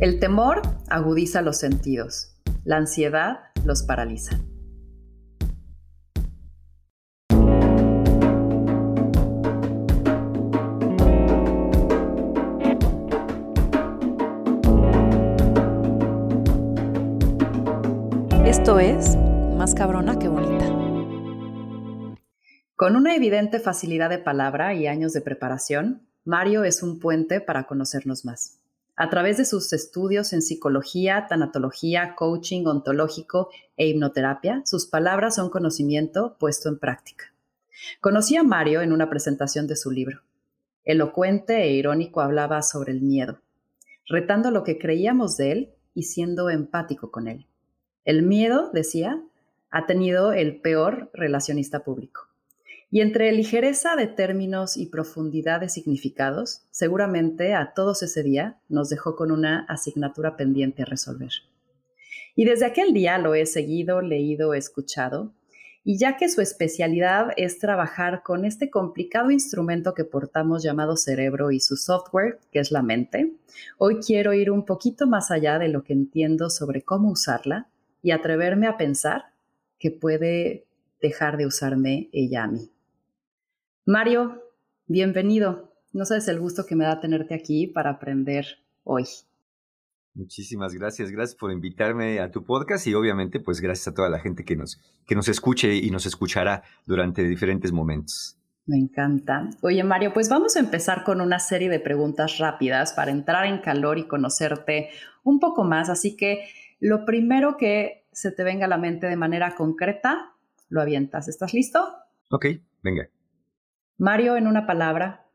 [0.00, 4.40] El temor agudiza los sentidos, la ansiedad los paraliza.
[18.46, 19.18] Esto es
[19.58, 20.64] Más cabrona que bonita.
[22.74, 27.64] Con una evidente facilidad de palabra y años de preparación, Mario es un puente para
[27.64, 28.59] conocernos más.
[29.02, 33.48] A través de sus estudios en psicología, tanatología, coaching ontológico
[33.78, 37.32] e hipnoterapia, sus palabras son conocimiento puesto en práctica.
[38.02, 40.20] Conocí a Mario en una presentación de su libro.
[40.84, 43.40] Elocuente e irónico hablaba sobre el miedo,
[44.06, 47.46] retando lo que creíamos de él y siendo empático con él.
[48.04, 49.18] El miedo, decía,
[49.70, 52.29] ha tenido el peor relacionista público.
[52.92, 58.88] Y entre ligereza de términos y profundidad de significados, seguramente a todos ese día nos
[58.88, 61.30] dejó con una asignatura pendiente a resolver.
[62.34, 65.32] Y desde aquel día lo he seguido, leído, escuchado,
[65.84, 71.52] y ya que su especialidad es trabajar con este complicado instrumento que portamos llamado cerebro
[71.52, 73.32] y su software, que es la mente,
[73.78, 77.68] hoy quiero ir un poquito más allá de lo que entiendo sobre cómo usarla
[78.02, 79.26] y atreverme a pensar
[79.78, 80.66] que puede
[81.00, 82.70] dejar de usarme ella a mí.
[83.90, 84.40] Mario,
[84.86, 85.74] bienvenido.
[85.92, 88.46] No sabes el gusto que me da tenerte aquí para aprender
[88.84, 89.02] hoy.
[90.14, 94.20] Muchísimas gracias, gracias por invitarme a tu podcast y obviamente pues gracias a toda la
[94.20, 98.38] gente que nos, que nos escuche y nos escuchará durante diferentes momentos.
[98.64, 99.50] Me encanta.
[99.60, 103.58] Oye Mario, pues vamos a empezar con una serie de preguntas rápidas para entrar en
[103.60, 104.90] calor y conocerte
[105.24, 105.90] un poco más.
[105.90, 106.44] Así que
[106.78, 110.36] lo primero que se te venga a la mente de manera concreta,
[110.68, 111.26] lo avientas.
[111.26, 111.88] ¿Estás listo?
[112.30, 112.46] Ok,
[112.84, 113.08] venga.
[114.00, 115.28] Mario, en una palabra.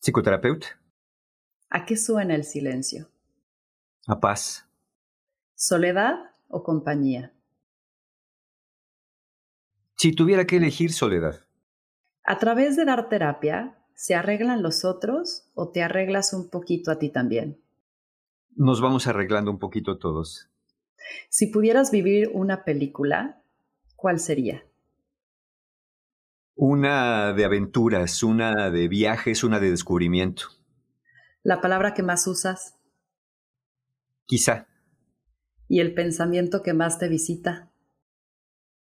[0.00, 0.68] Psicoterapeuta.
[1.68, 3.10] ¿A qué suena el silencio?
[4.06, 4.66] A paz.
[5.54, 6.14] ¿Soledad
[6.48, 7.34] o compañía?
[9.98, 11.46] Si tuviera que elegir soledad.
[12.24, 16.98] A través de dar terapia, ¿se arreglan los otros o te arreglas un poquito a
[16.98, 17.60] ti también?
[18.54, 20.48] Nos vamos arreglando un poquito todos.
[21.28, 23.42] Si pudieras vivir una película,
[23.96, 24.64] ¿cuál sería?
[26.58, 30.44] Una de aventuras, una de viajes, una de descubrimiento.
[31.42, 32.78] ¿La palabra que más usas?
[34.24, 34.66] Quizá.
[35.68, 37.70] ¿Y el pensamiento que más te visita?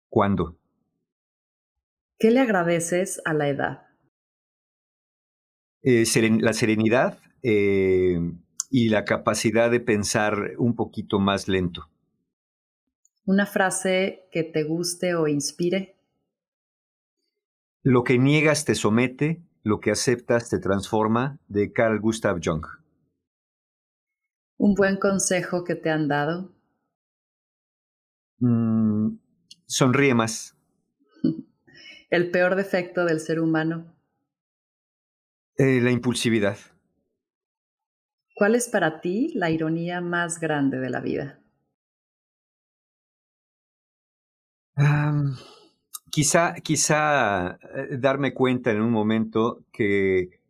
[0.08, 0.58] ¿Cuándo?
[2.18, 3.82] ¿Qué le agradeces a la edad?
[5.82, 6.04] Eh,
[6.40, 8.18] la serenidad eh,
[8.70, 11.90] y la capacidad de pensar un poquito más lento.
[13.26, 15.99] ¿Una frase que te guste o inspire?
[17.82, 22.66] Lo que niegas te somete, lo que aceptas te transforma, de Carl Gustav Jung.
[24.58, 26.52] ¿Un buen consejo que te han dado?
[28.40, 29.16] Mm,
[29.64, 30.54] sonríe más.
[32.10, 33.96] ¿El peor defecto del ser humano?
[35.56, 36.58] Eh, la impulsividad.
[38.34, 41.40] ¿Cuál es para ti la ironía más grande de la vida?
[46.10, 50.40] Quizá, quizá eh, darme cuenta en un momento que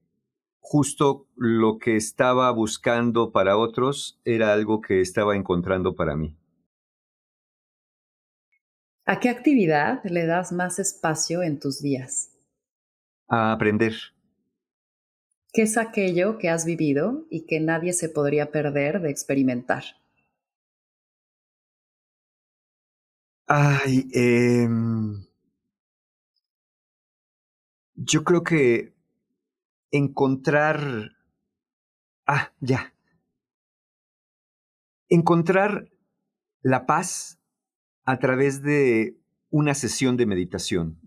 [0.60, 6.36] justo lo que estaba buscando para otros era algo que estaba encontrando para mí.
[9.06, 12.30] ¿A qué actividad le das más espacio en tus días?
[13.28, 13.94] A aprender.
[15.52, 19.82] ¿Qué es aquello que has vivido y que nadie se podría perder de experimentar?
[23.48, 24.68] Ay, eh,
[28.02, 28.94] yo creo que
[29.90, 31.12] encontrar...
[32.26, 32.94] Ah, ya.
[35.08, 35.90] Encontrar
[36.62, 37.40] la paz
[38.04, 39.18] a través de
[39.50, 40.98] una sesión de meditación.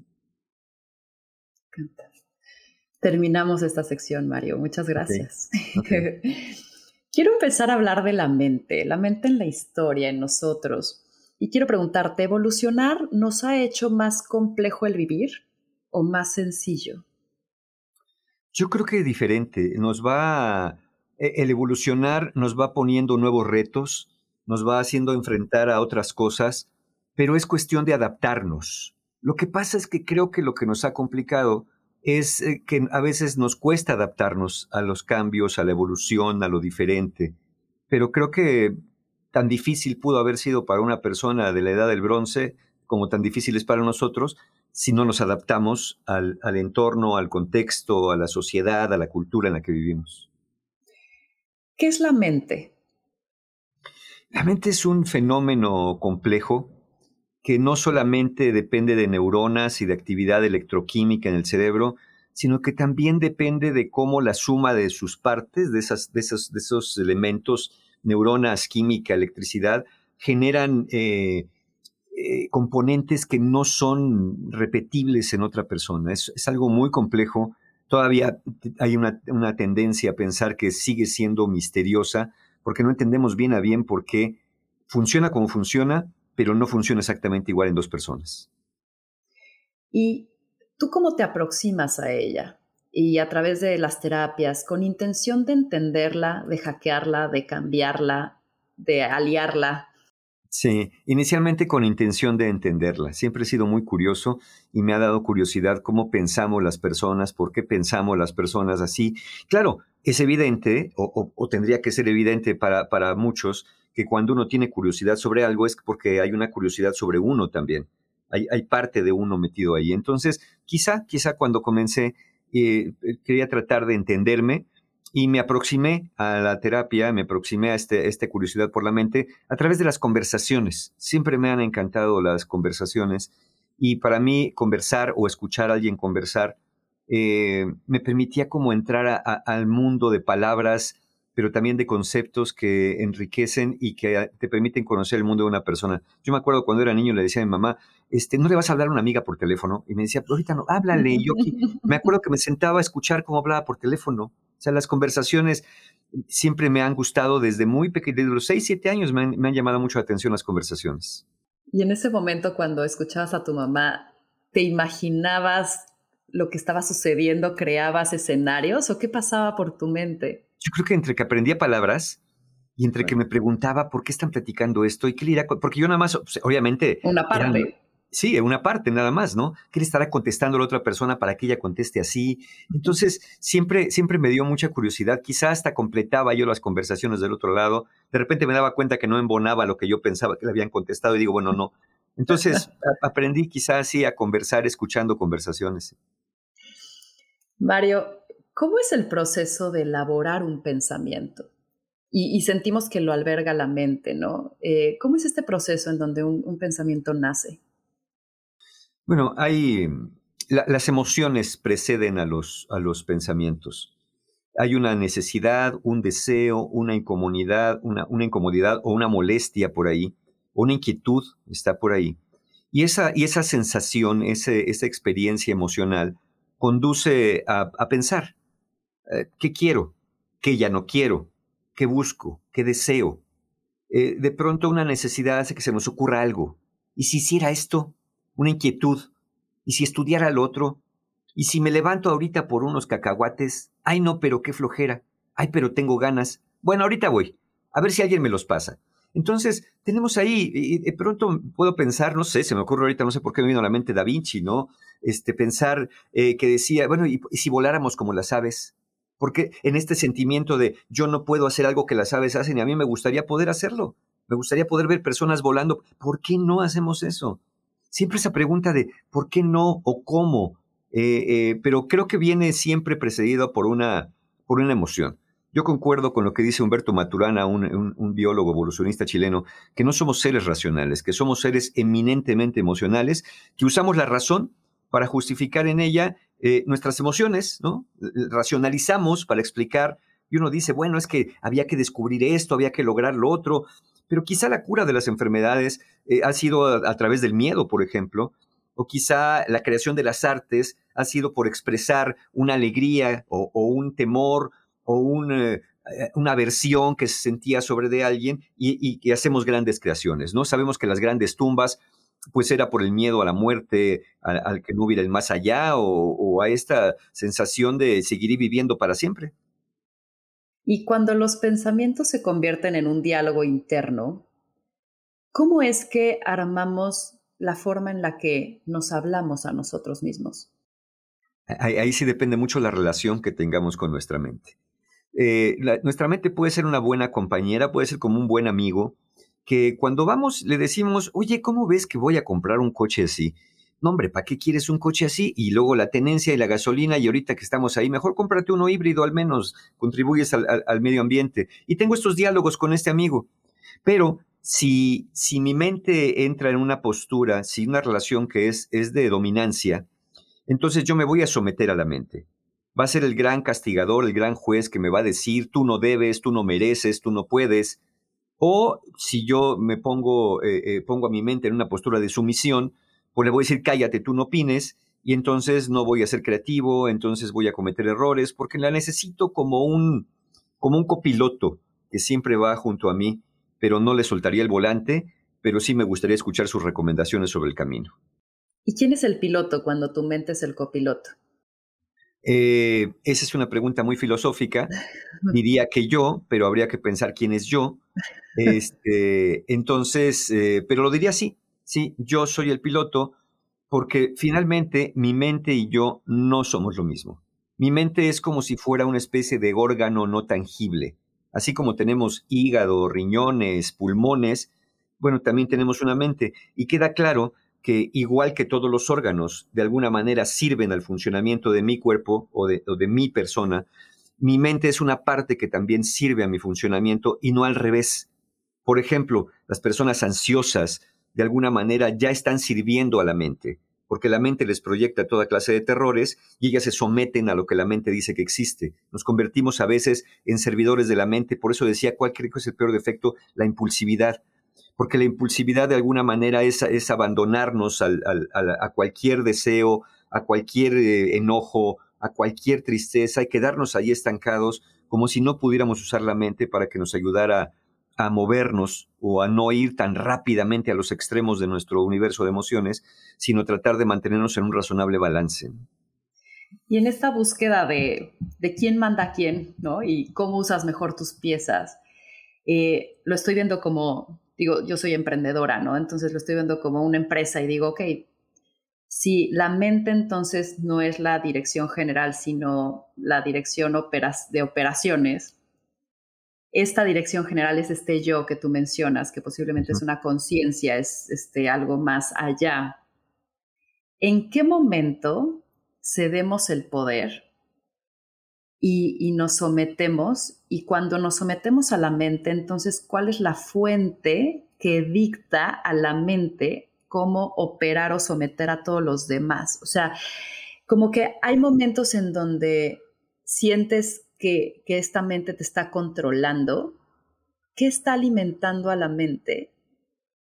[3.00, 4.58] Terminamos esta sección, Mario.
[4.58, 5.50] Muchas gracias.
[7.12, 11.04] quiero empezar a hablar de la mente, la mente en la historia, en nosotros.
[11.40, 15.32] Y quiero preguntarte, ¿evolucionar nos ha hecho más complejo el vivir?
[15.94, 17.06] O más sencillo?
[18.52, 19.74] Yo creo que diferente.
[19.78, 20.78] Nos va,
[21.18, 24.10] e, el evolucionar nos va poniendo nuevos retos,
[24.46, 26.70] nos va haciendo enfrentar a otras cosas,
[27.16, 28.96] pero es cuestión de adaptarnos.
[29.22, 31.66] Lo que pasa es que creo que lo que nos ha complicado
[32.02, 36.50] es eh, que a veces nos cuesta adaptarnos a los cambios, a la evolución, a
[36.50, 37.34] lo diferente.
[37.88, 38.76] Pero creo que
[39.32, 42.56] tan difícil pudo haber sido para una persona de la edad del bronce
[42.86, 44.38] como tan difícil es para nosotros,
[44.74, 49.54] si no nos adaptamos al, entorno, al contexto, a la sociedad, a la cultura en
[49.54, 50.32] la que vivimos.
[51.78, 52.74] ¿Qué es la mente?
[54.32, 56.72] La mente es un fenómeno complejo
[57.44, 61.96] que no solamente depende de neuronas y de actividad electroquímica en el cerebro,
[62.34, 66.52] sino que también depende de cómo la suma de sus partes, de, esas, de, esos,
[66.52, 69.86] de esos elementos, neuronas, química, electricidad,
[70.18, 71.46] generan eh,
[72.16, 76.14] eh, componentes que no son repetibles en otra persona.
[76.14, 77.56] Es, algo muy complejo.
[77.88, 78.40] Todavía
[78.80, 83.60] hay una, una, tendencia a pensar que sigue siendo misteriosa porque no entendemos bien a
[83.60, 84.38] bien por qué
[84.86, 88.50] funciona como funciona, pero no funciona exactamente igual en dos personas.
[89.92, 90.30] ¿Y
[90.78, 92.60] tú cómo te aproximas a ella?
[92.92, 98.40] Y a través de las terapias, con intención de entenderla, de hackearla, de cambiarla,
[98.78, 99.90] de aliarla,
[100.56, 103.14] Sí, inicialmente con intención de entenderla.
[103.14, 104.40] Siempre he sido muy curioso
[104.72, 109.16] y me ha dado curiosidad cómo pensamos las personas, por qué pensamos las personas así.
[109.50, 113.66] Claro, es evidente, o, tendría que ser evidente para, para muchos,
[113.96, 117.88] que cuando uno tiene curiosidad sobre algo es porque hay una curiosidad sobre uno también.
[118.30, 119.92] Hay, hay parte de uno metido ahí.
[119.92, 122.14] Entonces, quizá, quizá cuando comencé,
[122.54, 124.68] eh, quería tratar de entenderme,
[125.16, 129.28] y me aproximé a la terapia, me aproximé a este, esta curiosidad por la mente
[129.48, 130.92] a través de las conversaciones.
[130.98, 133.32] Siempre me han encantado las conversaciones
[133.78, 136.58] y para mí conversar o escuchar a alguien conversar
[137.08, 140.96] eh, me permitía como entrar al mundo de palabras,
[141.36, 145.64] pero también de conceptos que enriquecen y que te permiten conocer el mundo de una
[145.64, 146.02] persona.
[146.24, 147.78] Yo me acuerdo cuando era niño le decía a mi mamá,
[148.10, 149.84] este, no le vas a hablar a una amiga por teléfono.
[149.88, 151.12] Y me decía, ahorita no, háblale.
[151.12, 151.34] Y yo
[151.84, 154.32] me acuerdo que me sentaba a escuchar cómo hablaba por teléfono
[154.64, 155.66] sea, las conversaciones
[156.28, 159.80] siempre me han gustado desde muy pequeño, desde los 6, 7 años me han, llamado
[159.80, 161.28] mucho la atención las conversaciones.
[161.72, 164.14] Y en ese momento cuando escuchabas a tu mamá,
[164.52, 165.86] ¿te imaginabas
[166.28, 167.56] lo que estaba sucediendo?
[167.56, 170.48] ¿Creabas escenarios o qué pasaba por tu mente?
[170.60, 172.22] Yo creo que entre que aprendía palabras
[172.76, 175.80] y entre que me preguntaba por qué están platicando esto y qué le irá, porque
[175.80, 177.00] yo nada más, obviamente...
[177.04, 177.80] Una parte.
[178.14, 179.56] Sí, una parte nada más, ¿no?
[179.72, 182.46] Que le estará contestando a la otra persona para que ella conteste así.
[182.72, 185.22] Entonces, siempre, siempre me dio mucha curiosidad.
[185.24, 187.88] Quizá hasta completaba yo las conversaciones del otro lado.
[188.12, 190.70] De repente me daba cuenta que no embonaba lo que yo pensaba que le habían
[190.70, 191.74] contestado y digo, bueno, no.
[192.16, 192.70] Entonces,
[193.02, 195.96] aprendí quizás así a conversar escuchando conversaciones.
[197.58, 198.06] Mario,
[198.54, 201.50] ¿cómo es el proceso de elaborar un pensamiento?
[202.16, 204.56] Y, sentimos que lo alberga la mente, ¿no?
[204.62, 207.60] Eh, ¿Cómo es este proceso en donde un pensamiento nace?
[209.06, 209.90] Bueno, hay
[210.50, 213.94] las emociones preceden a los, a los pensamientos.
[214.58, 220.16] Hay una necesidad, un deseo, una incomodidad, una, una incomodidad o una molestia por ahí,
[220.54, 222.18] una inquietud está por ahí.
[222.72, 226.18] Y esa, y esa sensación, ese, esa experiencia emocional,
[226.58, 228.36] conduce a, pensar,
[229.12, 229.94] eh, ¿qué quiero?
[230.40, 231.30] ¿Qué ya no quiero?
[231.76, 232.40] ¿Qué busco?
[232.52, 233.22] ¿Qué deseo?
[233.90, 236.58] Eh, de pronto una necesidad hace que se nos ocurra algo.
[236.96, 237.94] ¿Y si hiciera esto?
[238.36, 239.12] Una inquietud.
[239.66, 240.80] ¿Y si estudiara al otro?
[241.36, 243.72] ¿Y si me levanto ahorita por unos cacahuates?
[243.84, 245.04] Ay, no, pero qué flojera.
[245.36, 246.42] Ay, pero tengo ganas.
[246.62, 247.38] Bueno, ahorita voy.
[247.72, 248.78] A ver si alguien me los pasa.
[249.14, 253.12] Entonces, tenemos ahí, y de pronto puedo pensar, no sé, se me ocurre ahorita, no
[253.12, 254.70] sé por qué me vino a la mente Da Vinci, ¿no?
[255.02, 258.76] Este, pensar eh, que decía, bueno, ¿y, si voláramos como las aves?
[259.20, 262.62] Porque en este sentimiento de yo no puedo hacer algo que las aves hacen y
[262.62, 263.96] a mí me gustaría poder hacerlo.
[264.28, 265.84] Me gustaría poder ver personas volando.
[266.00, 267.40] ¿Por qué no hacemos eso?
[267.94, 270.58] Siempre esa pregunta de por qué no o cómo,
[270.92, 274.10] eh, eh, pero creo que viene siempre precedido por una,
[274.48, 275.20] por una emoción.
[275.54, 279.46] Yo concuerdo con lo que dice Humberto Maturana, un, biólogo evolucionista chileno,
[279.76, 283.24] que no somos seres racionales, que somos seres eminentemente emocionales,
[283.56, 284.52] que usamos la razón
[284.90, 287.86] para justificar en ella eh, nuestras emociones, ¿no?
[288.32, 290.00] Racionalizamos para explicar,
[290.32, 293.66] y uno dice, bueno, es que había que descubrir esto, había que lograr lo otro,
[294.08, 297.84] pero quizá la cura de las enfermedades eh, ha sido a, través del miedo, por
[297.84, 298.34] ejemplo,
[298.76, 303.96] o quizá la creación de las artes ha sido por expresar una alegría o, un
[303.96, 304.52] temor
[304.84, 305.62] o eh,
[306.16, 310.46] una aversión que se sentía sobre de alguien y, que hacemos grandes creaciones, ¿no?
[310.46, 311.80] Sabemos que las grandes tumbas
[312.32, 315.76] pues era por el miedo a la muerte, al, que no hubiera el más allá
[315.76, 319.34] o, o, a esta sensación de seguir viviendo para siempre.
[320.66, 324.26] Y cuando los pensamientos se convierten en un diálogo interno,
[325.32, 330.52] ¿cómo es que armamos la forma en la que nos hablamos a nosotros mismos?
[331.46, 334.58] Ahí, sí depende mucho la relación que tengamos con nuestra mente.
[335.14, 338.96] Eh, nuestra mente puede ser una buena compañera, puede ser como un buen amigo,
[339.46, 343.36] que cuando vamos le decimos, oye, ¿cómo ves que voy a comprar un coche así?
[343.84, 345.34] No hombre, ¿para qué quieres un coche así?
[345.36, 348.70] Y luego la tenencia y la gasolina y ahorita que estamos ahí, mejor cómprate uno
[348.70, 351.50] híbrido, al menos contribuyes al, medio ambiente.
[351.68, 353.28] Y tengo estos diálogos con este amigo.
[353.84, 358.94] Pero si, si mi mente entra en una postura, si una relación que es, es
[358.94, 359.86] de dominancia,
[360.48, 362.26] entonces yo me voy a someter a la mente.
[362.80, 365.66] Va a ser el gran castigador, el gran juez que me va a decir, tú
[365.66, 367.82] no debes, tú no mereces, tú no puedes.
[368.38, 372.08] O si yo me pongo, eh, eh, pongo a mi mente en una postura de
[372.08, 372.74] sumisión,
[373.14, 376.24] pues le voy a decir, cállate, tú no opines, y entonces no voy a ser
[376.24, 380.08] creativo, entonces voy a cometer errores, porque la necesito como un,
[380.60, 381.60] como un copiloto
[381.92, 383.22] que siempre va junto a mí,
[383.60, 387.56] pero no le soltaría el volante, pero sí me gustaría escuchar sus recomendaciones sobre el
[387.56, 387.94] camino.
[388.66, 391.10] ¿Y quién es el piloto cuando tu mente es el copiloto?
[392.26, 394.70] Eh, esa es una pregunta muy filosófica.
[395.34, 397.78] Diría que yo, pero habría que pensar quién es yo.
[398.36, 401.38] Este, entonces, eh, pero lo diría así.
[401.74, 403.14] Sí, yo soy el piloto
[403.68, 407.24] porque finalmente mi mente y yo no somos lo mismo.
[407.58, 410.98] Mi mente es como si fuera una especie de órgano no tangible.
[411.32, 414.52] Así como tenemos hígado, riñones, pulmones,
[415.00, 416.34] bueno, también tenemos una mente.
[416.56, 421.52] Y queda claro que igual que todos los órganos de alguna manera sirven al funcionamiento
[421.52, 423.66] de mi cuerpo o de, o de mi persona,
[424.20, 428.12] mi mente es una parte que también sirve a mi funcionamiento y no al revés.
[428.64, 430.82] Por ejemplo, las personas ansiosas,
[431.14, 435.28] de alguna manera ya están sirviendo a la mente, porque la mente les proyecta toda
[435.28, 438.74] clase de terrores y ellas se someten a lo que la mente dice que existe.
[438.92, 442.40] Nos convertimos a veces en servidores de la mente, por eso decía, ¿cuál creo que
[442.40, 443.16] es el peor defecto?
[443.36, 444.24] La impulsividad.
[444.76, 451.18] Porque la impulsividad de alguna manera es, es abandonarnos a cualquier deseo, a cualquier eh,
[451.18, 456.48] enojo, a cualquier tristeza y quedarnos ahí estancados como si no pudiéramos usar la mente
[456.48, 457.54] para que nos ayudara
[457.96, 462.30] a movernos o a no ir tan rápidamente a los extremos de nuestro universo de
[462.30, 462.84] emociones,
[463.18, 465.52] sino tratar de mantenernos en un razonable balance.
[466.68, 469.84] Y en esta búsqueda de, de quién manda a quién, ¿no?
[469.84, 471.78] Y cómo usas mejor tus piezas,
[472.46, 475.78] eh, lo estoy viendo como, digo, yo soy emprendedora, ¿no?
[475.78, 477.82] Entonces lo estoy viendo como una empresa y digo, ok,
[478.88, 483.74] si la mente entonces no es la dirección general, sino la dirección
[484.30, 485.40] de operaciones,
[486.54, 491.10] esta dirección general es este yo que tú mencionas, que posiblemente es una conciencia, es
[491.10, 492.78] este, algo más allá.
[494.00, 495.44] ¿En qué momento
[495.82, 497.24] cedemos el poder
[498.60, 500.44] y, y, nos sometemos?
[500.48, 505.74] Y cuando nos sometemos a la mente, entonces, ¿cuál es la fuente que dicta a
[505.74, 509.58] la mente cómo operar o someter a todos los demás?
[509.64, 509.94] O sea,
[510.68, 512.80] como que hay momentos en donde
[513.24, 516.76] sientes que, esta mente te está controlando,
[517.56, 519.52] ¿qué está alimentando a la mente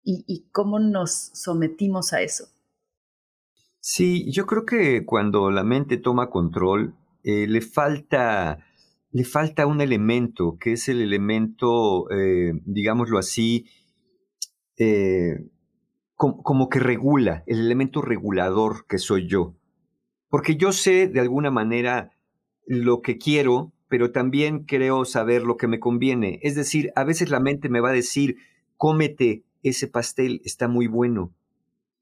[0.03, 2.49] y, cómo nos sometimos a eso?
[3.79, 8.59] Sí, yo creo que cuando la mente toma control, eh, le, falta,
[9.11, 13.67] le falta un elemento, que es el elemento, eh, digámoslo así,
[14.77, 15.49] eh,
[16.15, 19.55] como que regula, el elemento regulador que soy yo.
[20.27, 22.11] Porque yo sé de alguna manera
[22.65, 26.39] lo que quiero, pero también creo saber lo que me conviene.
[26.41, 28.37] Es decir, a veces la mente me va a decir,
[28.75, 31.31] cómete ese pastel, está muy bueno.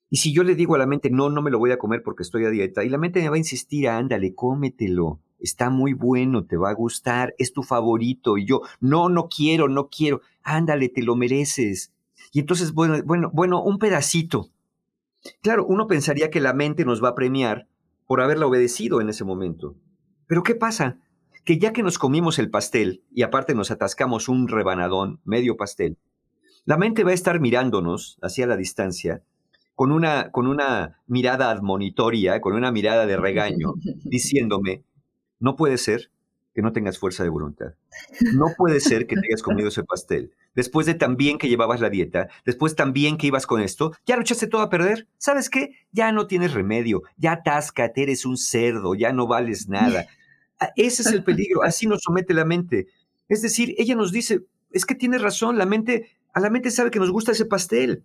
[0.10, 2.01] Y si yo le digo a la mente, no, no me lo voy a comer
[2.01, 5.91] porque estoy a dieta, y la mente me va a insistir, ándale, cómetelo, está muy
[5.91, 10.21] bueno, te va a gustar, es tu favorito, y yo, no, no quiero, no quiero,
[10.43, 11.91] ándale, te lo mereces.
[12.31, 14.48] Y entonces, bueno, bueno, bueno, un pedacito.
[15.41, 17.67] Claro, uno pensaría que la mente nos va a premiar
[18.07, 19.75] por haberla obedecido en ese momento.
[20.25, 20.98] Pero ¿qué pasa?
[21.43, 25.98] Que ya que nos comimos el pastel y aparte nos atascamos un rebanadón, medio pastel,
[26.65, 29.24] la mente va a estar mirándonos hacia la distancia
[29.75, 34.83] con una, con una mirada admonitoria, con una mirada de regaño, diciéndome,
[35.39, 36.12] no puede ser
[36.53, 37.74] que no tengas fuerza de voluntad.
[38.33, 40.33] No puede ser que te hayas comido ese pastel.
[40.53, 43.93] Después de tan bien que llevabas la dieta, después tan bien que ibas con esto,
[44.05, 45.07] ya lo echaste todo a perder.
[45.17, 45.71] ¿Sabes qué?
[45.93, 50.07] Ya no tienes remedio, ya atáscate, eres un cerdo, ya no vales nada.
[50.62, 52.86] Ah, ese es el peligro, así nos somete la mente.
[53.27, 56.91] Es decir, ella nos dice, es que tiene razón, la mente, a la mente sabe
[56.91, 58.03] que nos gusta ese pastel.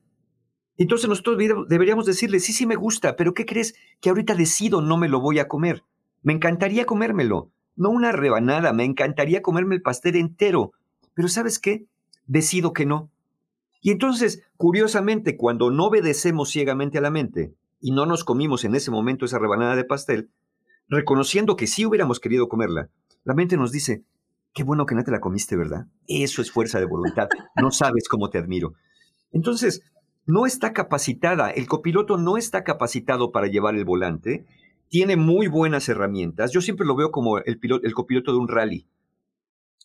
[0.79, 1.37] Entonces nosotros
[1.69, 3.75] deberíamos decirle, sí, sí me gusta, pero ¿qué crees?
[4.01, 5.85] Que ahorita decido no me lo voy a comer.
[6.23, 10.73] Me encantaría comérmelo, no una rebanada, me encantaría comerme el pastel entero.
[11.13, 11.85] Pero ¿sabes qué?
[12.27, 13.11] Decido que no.
[13.83, 18.75] Y entonces, curiosamente, cuando no obedecemos ciegamente a la mente y no nos comimos en
[18.75, 20.31] ese momento esa rebanada de pastel,
[20.89, 22.89] reconociendo que sí hubiéramos querido comerla,
[23.25, 24.05] la mente nos dice,
[24.53, 25.87] qué bueno que no te la comiste, ¿verdad?
[26.07, 27.29] Eso es fuerza de voluntad,
[27.61, 28.75] no sabes cómo te admiro.
[29.33, 29.83] Entonces,
[30.27, 34.47] no está capacitada, el copiloto no está capacitado para llevar el volante,
[34.89, 36.53] tiene muy buenas herramientas.
[36.53, 38.87] Yo siempre lo veo como el, piloto, el copiloto de un rally.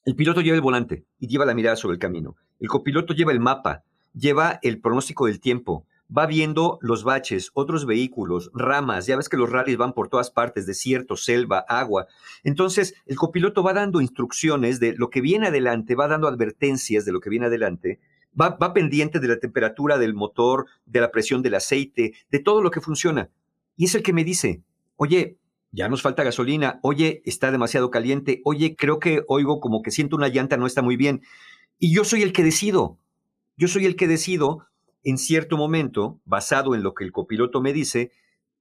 [0.06, 2.36] El piloto lleva el volante y lleva la mirada sobre el camino.
[2.60, 7.86] El copiloto lleva el mapa, lleva el pronóstico del tiempo, va viendo los baches, otros
[7.86, 12.08] vehículos, ramas, ya ves que los rallies van por todas partes, desierto, selva, agua.
[12.44, 17.12] Entonces, el copiloto va dando instrucciones de lo que viene adelante, va dando advertencias de
[17.14, 18.00] lo que viene adelante,
[18.40, 22.62] va, va pendiente de la temperatura del motor, de la presión del aceite, de todo
[22.62, 23.30] lo que funciona.
[23.78, 24.62] Y es el que me dice,
[24.98, 25.38] oye,
[25.72, 30.18] ya nos falta gasolina, oye, está demasiado caliente, oye, creo que oigo como que siento
[30.18, 31.22] una llanta no está muy bien.
[31.80, 33.00] Y yo soy el que decido.
[33.56, 34.68] Yo soy el que decido
[35.04, 38.12] en cierto momento, basado en lo que el copiloto me dice,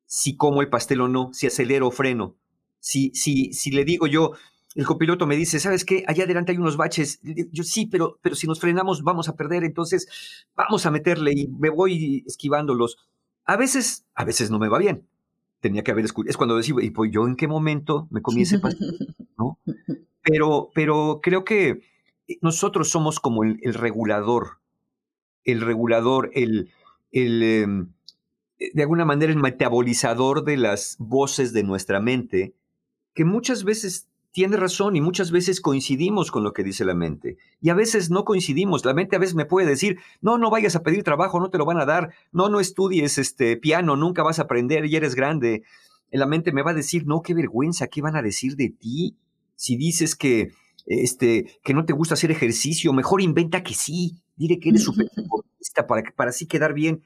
[0.06, 2.36] si como el pastel o no, si acelero o freno.
[2.78, 4.32] Si, si, si le digo yo,
[4.74, 6.04] el copiloto me dice, ¿sabes qué?
[6.06, 7.20] Allá adelante hay unos baches.
[7.22, 11.48] Yo sí, pero, pero si nos frenamos vamos a perder, entonces vamos a meterle y
[11.48, 12.96] me voy esquivándolos.
[13.44, 15.06] A veces, a veces no me va bien.
[15.60, 16.30] Tenía que haber escuchado.
[16.30, 18.96] Es cuando decimos, ¿y pues yo en qué momento me comí ese pastel?
[19.38, 19.58] ¿No?
[20.22, 21.82] Pero, pero creo que
[22.40, 24.59] nosotros somos como el regulador
[25.44, 26.70] el regulador, el,
[27.12, 27.92] el em,
[28.58, 32.54] eh, de alguna manera el metabolizador de las voces de nuestra mente,
[33.14, 37.36] que muchas veces tiene razón y muchas veces coincidimos con lo que dice la mente.
[37.60, 38.84] Y a veces no coincidimos.
[38.84, 41.58] La mente a veces me puede decir, no, no vayas a pedir trabajo, no te
[41.58, 42.12] lo van a dar.
[42.30, 45.62] No, no estudies este piano, nunca vas a aprender y eres grande.
[46.12, 49.16] La mente me va a decir, no, qué vergüenza, ¿qué van a decir de ti?
[49.56, 50.52] Si dices que,
[50.86, 54.22] este, que no te gusta hacer ejercicio, mejor inventa que sí.
[54.40, 55.06] Dile que eres súper
[55.86, 57.02] para, para así quedar bien.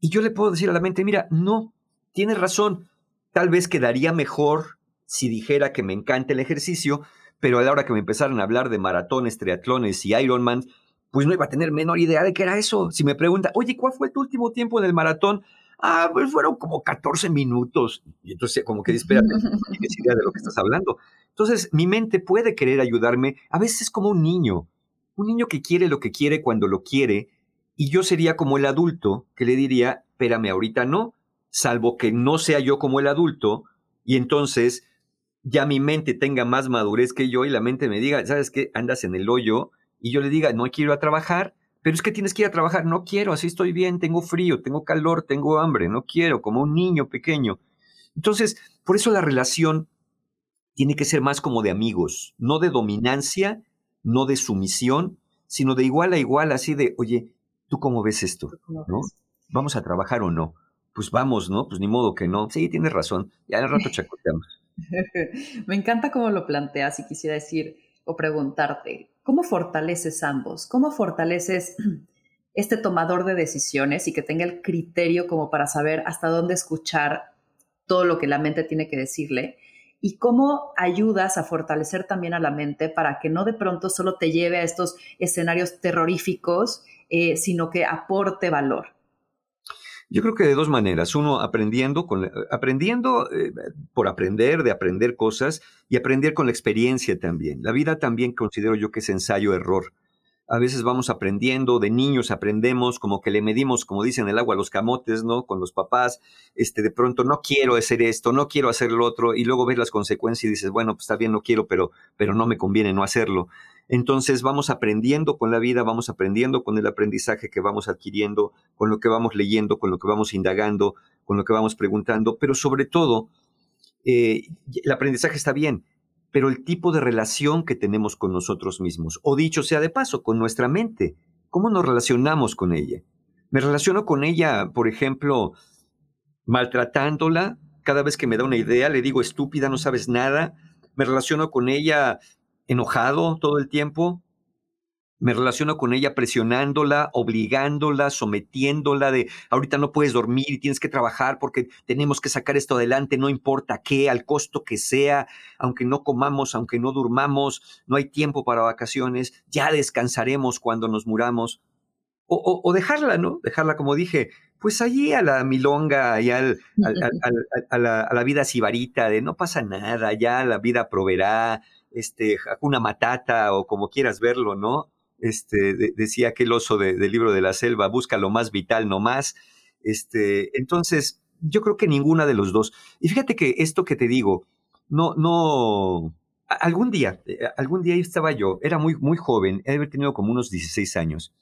[0.00, 1.72] Y yo le puedo decir a la mente, mira, no,
[2.12, 2.90] tienes razón,
[3.32, 4.76] tal vez quedaría mejor
[5.06, 7.00] si dijera que me encanta el ejercicio,
[7.40, 10.64] pero a la hora que me empezaran a hablar de maratones, triatlones y Ironman,
[11.10, 12.90] pues no iba a tener menor idea de qué era eso.
[12.90, 15.42] Si me pregunta, oye, ¿cuál fue tu último tiempo en el maratón?
[15.78, 18.02] Ah, pues fueron como 14 minutos.
[18.22, 20.98] Y entonces, como que, espérate, no tienes idea de lo que estás hablando.
[21.30, 24.68] Entonces, mi mente puede querer ayudarme, a veces como un niño.
[25.16, 27.28] Un niño que quiere lo que quiere cuando lo quiere,
[27.76, 31.14] y yo sería como el adulto que le diría, espérame, ahorita no,
[31.50, 33.64] salvo que no sea yo como el adulto,
[34.04, 34.86] y entonces
[35.42, 38.70] ya mi mente tenga más madurez que yo y la mente me diga, ¿sabes qué?
[38.74, 42.12] Andas en el hoyo, y yo le diga, no quiero a trabajar, pero es que
[42.12, 45.58] tienes que ir a trabajar, no quiero, así estoy bien, tengo frío, tengo calor, tengo
[45.58, 47.60] hambre, no quiero, como un niño pequeño.
[48.16, 49.88] Entonces, por eso la relación
[50.74, 53.62] tiene que ser más como de amigos, no de dominancia,
[54.04, 57.32] no de sumisión, sino de igual a igual, así de, oye,
[57.68, 58.50] ¿tú cómo ves esto?
[58.68, 59.00] ¿No?
[59.48, 60.54] ¿Vamos a trabajar o no?
[60.94, 61.68] Pues vamos, ¿no?
[61.68, 62.48] Pues ni modo que no.
[62.50, 63.32] Sí, tienes razón.
[63.48, 64.46] Ya en el rato chacoteamos.
[65.66, 70.66] Me encanta cómo lo planteas y quisiera decir o preguntarte, ¿cómo fortaleces ambos?
[70.66, 71.76] ¿Cómo fortaleces
[72.54, 77.32] este tomador de decisiones y que tenga el criterio como para saber hasta dónde escuchar
[77.86, 79.58] todo lo que la mente tiene que decirle?
[80.04, 84.18] Y cómo ayudas a fortalecer también a la mente para que no de pronto solo
[84.18, 88.88] te lleve a estos escenarios terroríficos, eh, sino que aporte valor.
[90.10, 91.14] Yo creo que de dos maneras.
[91.14, 93.54] Uno, aprendiendo, con, aprendiendo eh,
[93.94, 97.62] por aprender, de aprender cosas, y aprender con la experiencia también.
[97.62, 99.94] La vida también considero yo que es ensayo-error
[100.46, 104.54] a veces vamos aprendiendo, de niños aprendemos, como que le medimos, como dicen, el agua
[104.54, 105.46] los camotes, ¿no?
[105.46, 106.20] Con los papás,
[106.54, 109.78] este, de pronto no quiero hacer esto, no quiero hacer lo otro, y luego ves
[109.78, 112.92] las consecuencias y dices, bueno, pues está bien, no quiero, pero, pero no me conviene
[112.92, 113.48] no hacerlo.
[113.88, 118.90] Entonces vamos aprendiendo con la vida, vamos aprendiendo con el aprendizaje que vamos adquiriendo, con
[118.90, 122.54] lo que vamos leyendo, con lo que vamos indagando, con lo que vamos preguntando, pero
[122.54, 123.28] sobre todo,
[124.04, 124.48] eh,
[124.82, 125.84] el aprendizaje está bien,
[126.34, 130.24] pero el tipo de relación que tenemos con nosotros mismos, o dicho sea de paso,
[130.24, 131.14] con nuestra mente,
[131.48, 133.02] ¿cómo nos relacionamos con ella?
[133.50, 135.52] Me relaciono con ella, por ejemplo,
[136.44, 140.54] maltratándola, cada vez que me da una idea le digo estúpida, no sabes nada,
[140.96, 142.18] me relaciono con ella
[142.66, 144.20] enojado todo el tiempo,
[145.24, 150.90] me relaciono con ella presionándola, obligándola, sometiéndola de ahorita no puedes dormir y tienes que
[150.90, 155.26] trabajar porque tenemos que sacar esto adelante, no importa qué, al costo que sea,
[155.58, 161.06] aunque no comamos, aunque no durmamos, no hay tiempo para vacaciones, ya descansaremos cuando nos
[161.06, 161.62] muramos.
[162.26, 163.40] O, dejarla, ¿no?
[163.42, 168.44] Dejarla, como dije, pues allí a la milonga y al, a, la, a, la, vida
[168.44, 174.20] sibarita de no pasa nada, ya la vida proveerá, este, una matata o como quieras
[174.20, 174.93] verlo, ¿no?
[175.18, 179.34] Este, decía aquel oso del libro de la selva, busca lo más vital, no más.
[179.82, 182.72] Este, entonces, yo creo que ninguna de los dos.
[183.00, 184.46] Y fíjate que esto que te digo,
[184.88, 186.14] no, no,
[186.48, 190.32] algún día, eh, algún día estaba yo, era muy, muy joven, he haber tenido como
[190.32, 191.34] unos 16 años,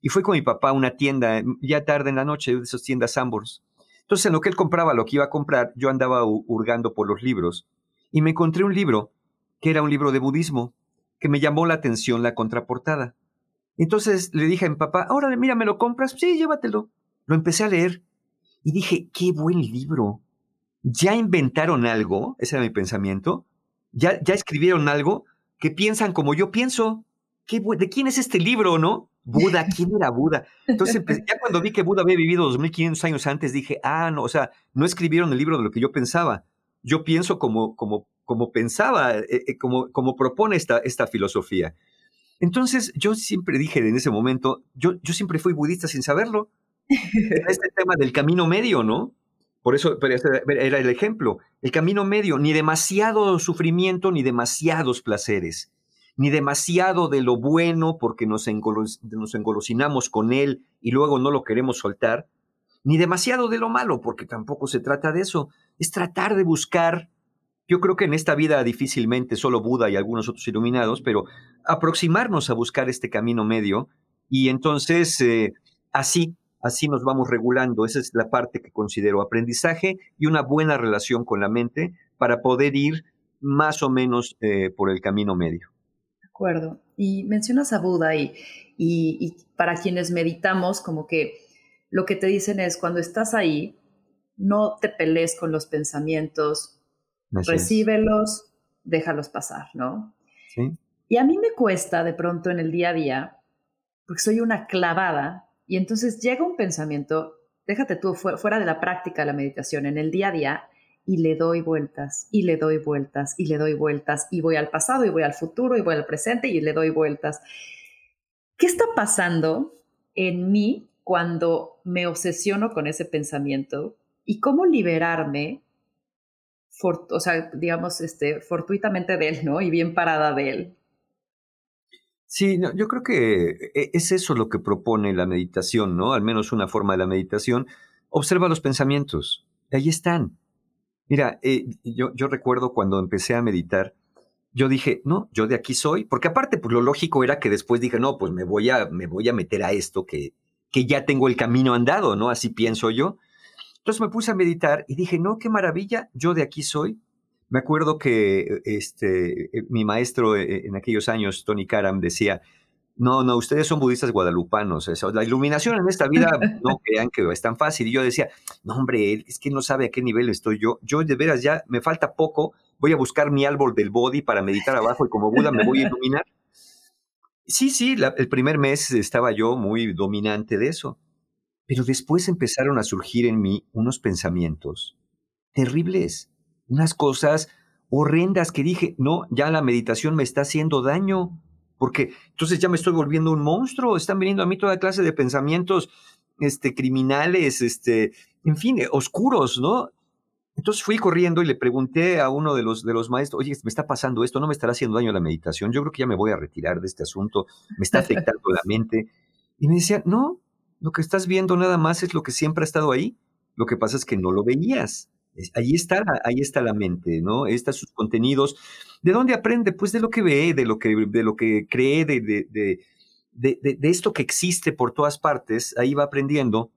[0.00, 2.82] y fue con mi papá a una tienda, ya tarde en la noche, de esas
[2.82, 3.62] tiendas Sambors.
[4.02, 7.08] Entonces, en lo que él compraba, lo que iba a comprar, yo andaba hurgando por
[7.08, 7.66] los libros
[8.12, 9.12] y me encontré un libro
[9.62, 10.74] que era un libro de budismo,
[11.24, 13.14] que me llamó la atención la contraportada.
[13.78, 16.14] Entonces le dije a mi papá, órale, mira, ¿me lo compras?
[16.18, 16.90] Sí, llévatelo.
[17.24, 18.02] Lo empecé a leer
[18.62, 20.20] y dije, qué buen libro.
[20.82, 23.46] Ya inventaron algo, ese era mi pensamiento,
[23.92, 25.24] ya, ya escribieron algo
[25.58, 27.06] que piensan como yo pienso.
[27.46, 29.08] ¿Qué, ¿De quién es este libro, no?
[29.22, 30.46] Buda, ¿quién era Buda?
[30.66, 34.28] Entonces, ya cuando vi que Buda había vivido 2500 años antes, dije, ah, no, o
[34.28, 36.44] sea, no escribieron el libro de lo que yo pensaba.
[36.82, 41.74] Yo pienso como, como, como pensaba, eh, eh, como, como propone esta, esta filosofía.
[42.40, 46.50] Entonces, yo siempre dije en ese momento, yo, yo siempre fui budista sin saberlo.
[46.88, 49.14] este tema del camino medio, ¿no?
[49.62, 51.38] Por eso era el ejemplo.
[51.62, 55.72] El camino medio, ni demasiado sufrimiento, ni demasiados placeres,
[56.16, 61.44] ni demasiado de lo bueno porque nos, nos engolosinamos con él y luego no lo
[61.44, 62.26] queremos soltar,
[62.82, 65.48] ni demasiado de lo malo porque tampoco se trata de eso.
[65.78, 67.08] Es tratar de buscar
[67.68, 71.24] yo creo que en esta vida difícilmente solo Buda y algunos otros iluminados, pero
[71.64, 73.88] aproximarnos a buscar este camino medio
[74.28, 75.54] y entonces eh,
[75.92, 77.84] así, así nos vamos regulando.
[77.84, 82.42] Esa es la parte que considero aprendizaje y una buena relación con la mente para
[82.42, 83.04] poder ir
[83.40, 85.68] más o menos eh, por el camino medio.
[86.20, 86.80] De acuerdo.
[86.96, 88.34] Y mencionas a Buda y,
[88.76, 91.34] y para quienes meditamos, como que
[91.90, 93.78] lo que te dicen es cuando estás ahí,
[94.36, 96.73] no te pelees con los pensamientos,
[97.46, 98.52] recíbelos,
[98.84, 100.14] déjalos pasar, ¿no?
[100.54, 100.76] Sí.
[101.08, 103.36] Y a mí me cuesta de pronto en el día a día,
[104.06, 107.34] porque soy una clavada, y entonces llega un pensamiento,
[107.66, 110.64] déjate tú fuera de la práctica de la meditación, en el día a día,
[111.06, 114.68] y le doy vueltas, y le doy vueltas, y le doy vueltas, y voy al
[114.68, 117.40] pasado, y voy al futuro, y voy al presente, y le doy vueltas.
[118.56, 119.74] ¿Qué está pasando
[120.14, 123.96] en mí cuando me obsesiono con ese pensamiento?
[124.24, 125.63] ¿Y cómo liberarme
[126.82, 129.60] o sea, digamos, este, fortuitamente de él, ¿no?
[129.60, 130.76] Y bien parada de él.
[132.26, 136.14] Sí, yo creo que e, es eso lo que propone la meditación, ¿no?
[136.14, 137.66] Al menos una forma de la meditación.
[138.08, 140.36] Observa los pensamientos, ahí están.
[141.08, 143.94] Mira, eh, yo, yo recuerdo cuando empecé a meditar,
[144.52, 147.80] yo dije, no, yo de aquí soy, porque aparte, pues lo lógico era que después
[147.80, 150.32] dije, no, pues me voy a, me voy a meter a esto que,
[150.70, 152.30] que ya tengo el camino andado, ¿no?
[152.30, 153.18] Así pienso yo.
[153.84, 156.98] Entonces me puse a meditar y dije, no, qué maravilla, yo de aquí soy.
[157.50, 162.40] Me acuerdo que este, eh, mi maestro eh, en aquellos años, Tony Karam, decía,
[162.96, 164.90] no, no, ustedes son budistas guadalupanos.
[165.12, 166.30] la iluminación en esta vida,
[166.64, 167.86] no crean que es tan fácil.
[167.88, 168.30] Y yo decía,
[168.62, 170.78] no, hombre, es que no sabe a qué nivel estoy yo.
[170.80, 172.54] Yo de veras ya me falta poco.
[172.78, 175.82] Voy a buscar mi árbol del body para meditar abajo y como Buda me voy
[175.82, 176.24] a iluminar.
[177.46, 180.98] Sí, sí, el primer mes estaba yo muy dominante de eso.
[181.66, 184.96] Pero después empezaron a surgir en mí unos pensamientos
[185.52, 186.30] terribles,
[186.68, 187.48] unas cosas
[187.88, 191.40] horrendas que dije, no, ya la meditación me está haciendo daño,
[191.78, 195.12] porque entonces ya me estoy volviendo un monstruo, están viniendo a mí toda clase de
[195.12, 195.90] pensamientos
[196.40, 198.12] este, criminales, este,
[198.44, 199.90] en fin, eh, oscuros, ¿no?
[200.56, 203.68] Entonces fui corriendo y le pregunté a uno de los, de los maestros, oye, me
[203.68, 206.16] está pasando esto, no me estará haciendo daño la meditación, yo creo que ya me
[206.16, 207.46] voy a retirar de este asunto,
[207.76, 209.08] me está afectando la mente.
[209.58, 210.40] Y me decía, no,
[210.84, 213.16] lo que estás viendo nada más es lo que siempre ha estado ahí.
[213.56, 215.08] Lo que pasa es que no lo veías.
[215.54, 217.44] Ahí está, ahí está la mente, ¿no?
[217.44, 218.56] Ahí están sus contenidos.
[219.00, 219.72] ¿De dónde aprende?
[219.72, 222.46] Pues de lo que ve, de lo que, de lo que cree, de, de,
[223.32, 225.74] de, de, esto que existe por todas partes.
[225.78, 226.70] Ahí va aprendiendo.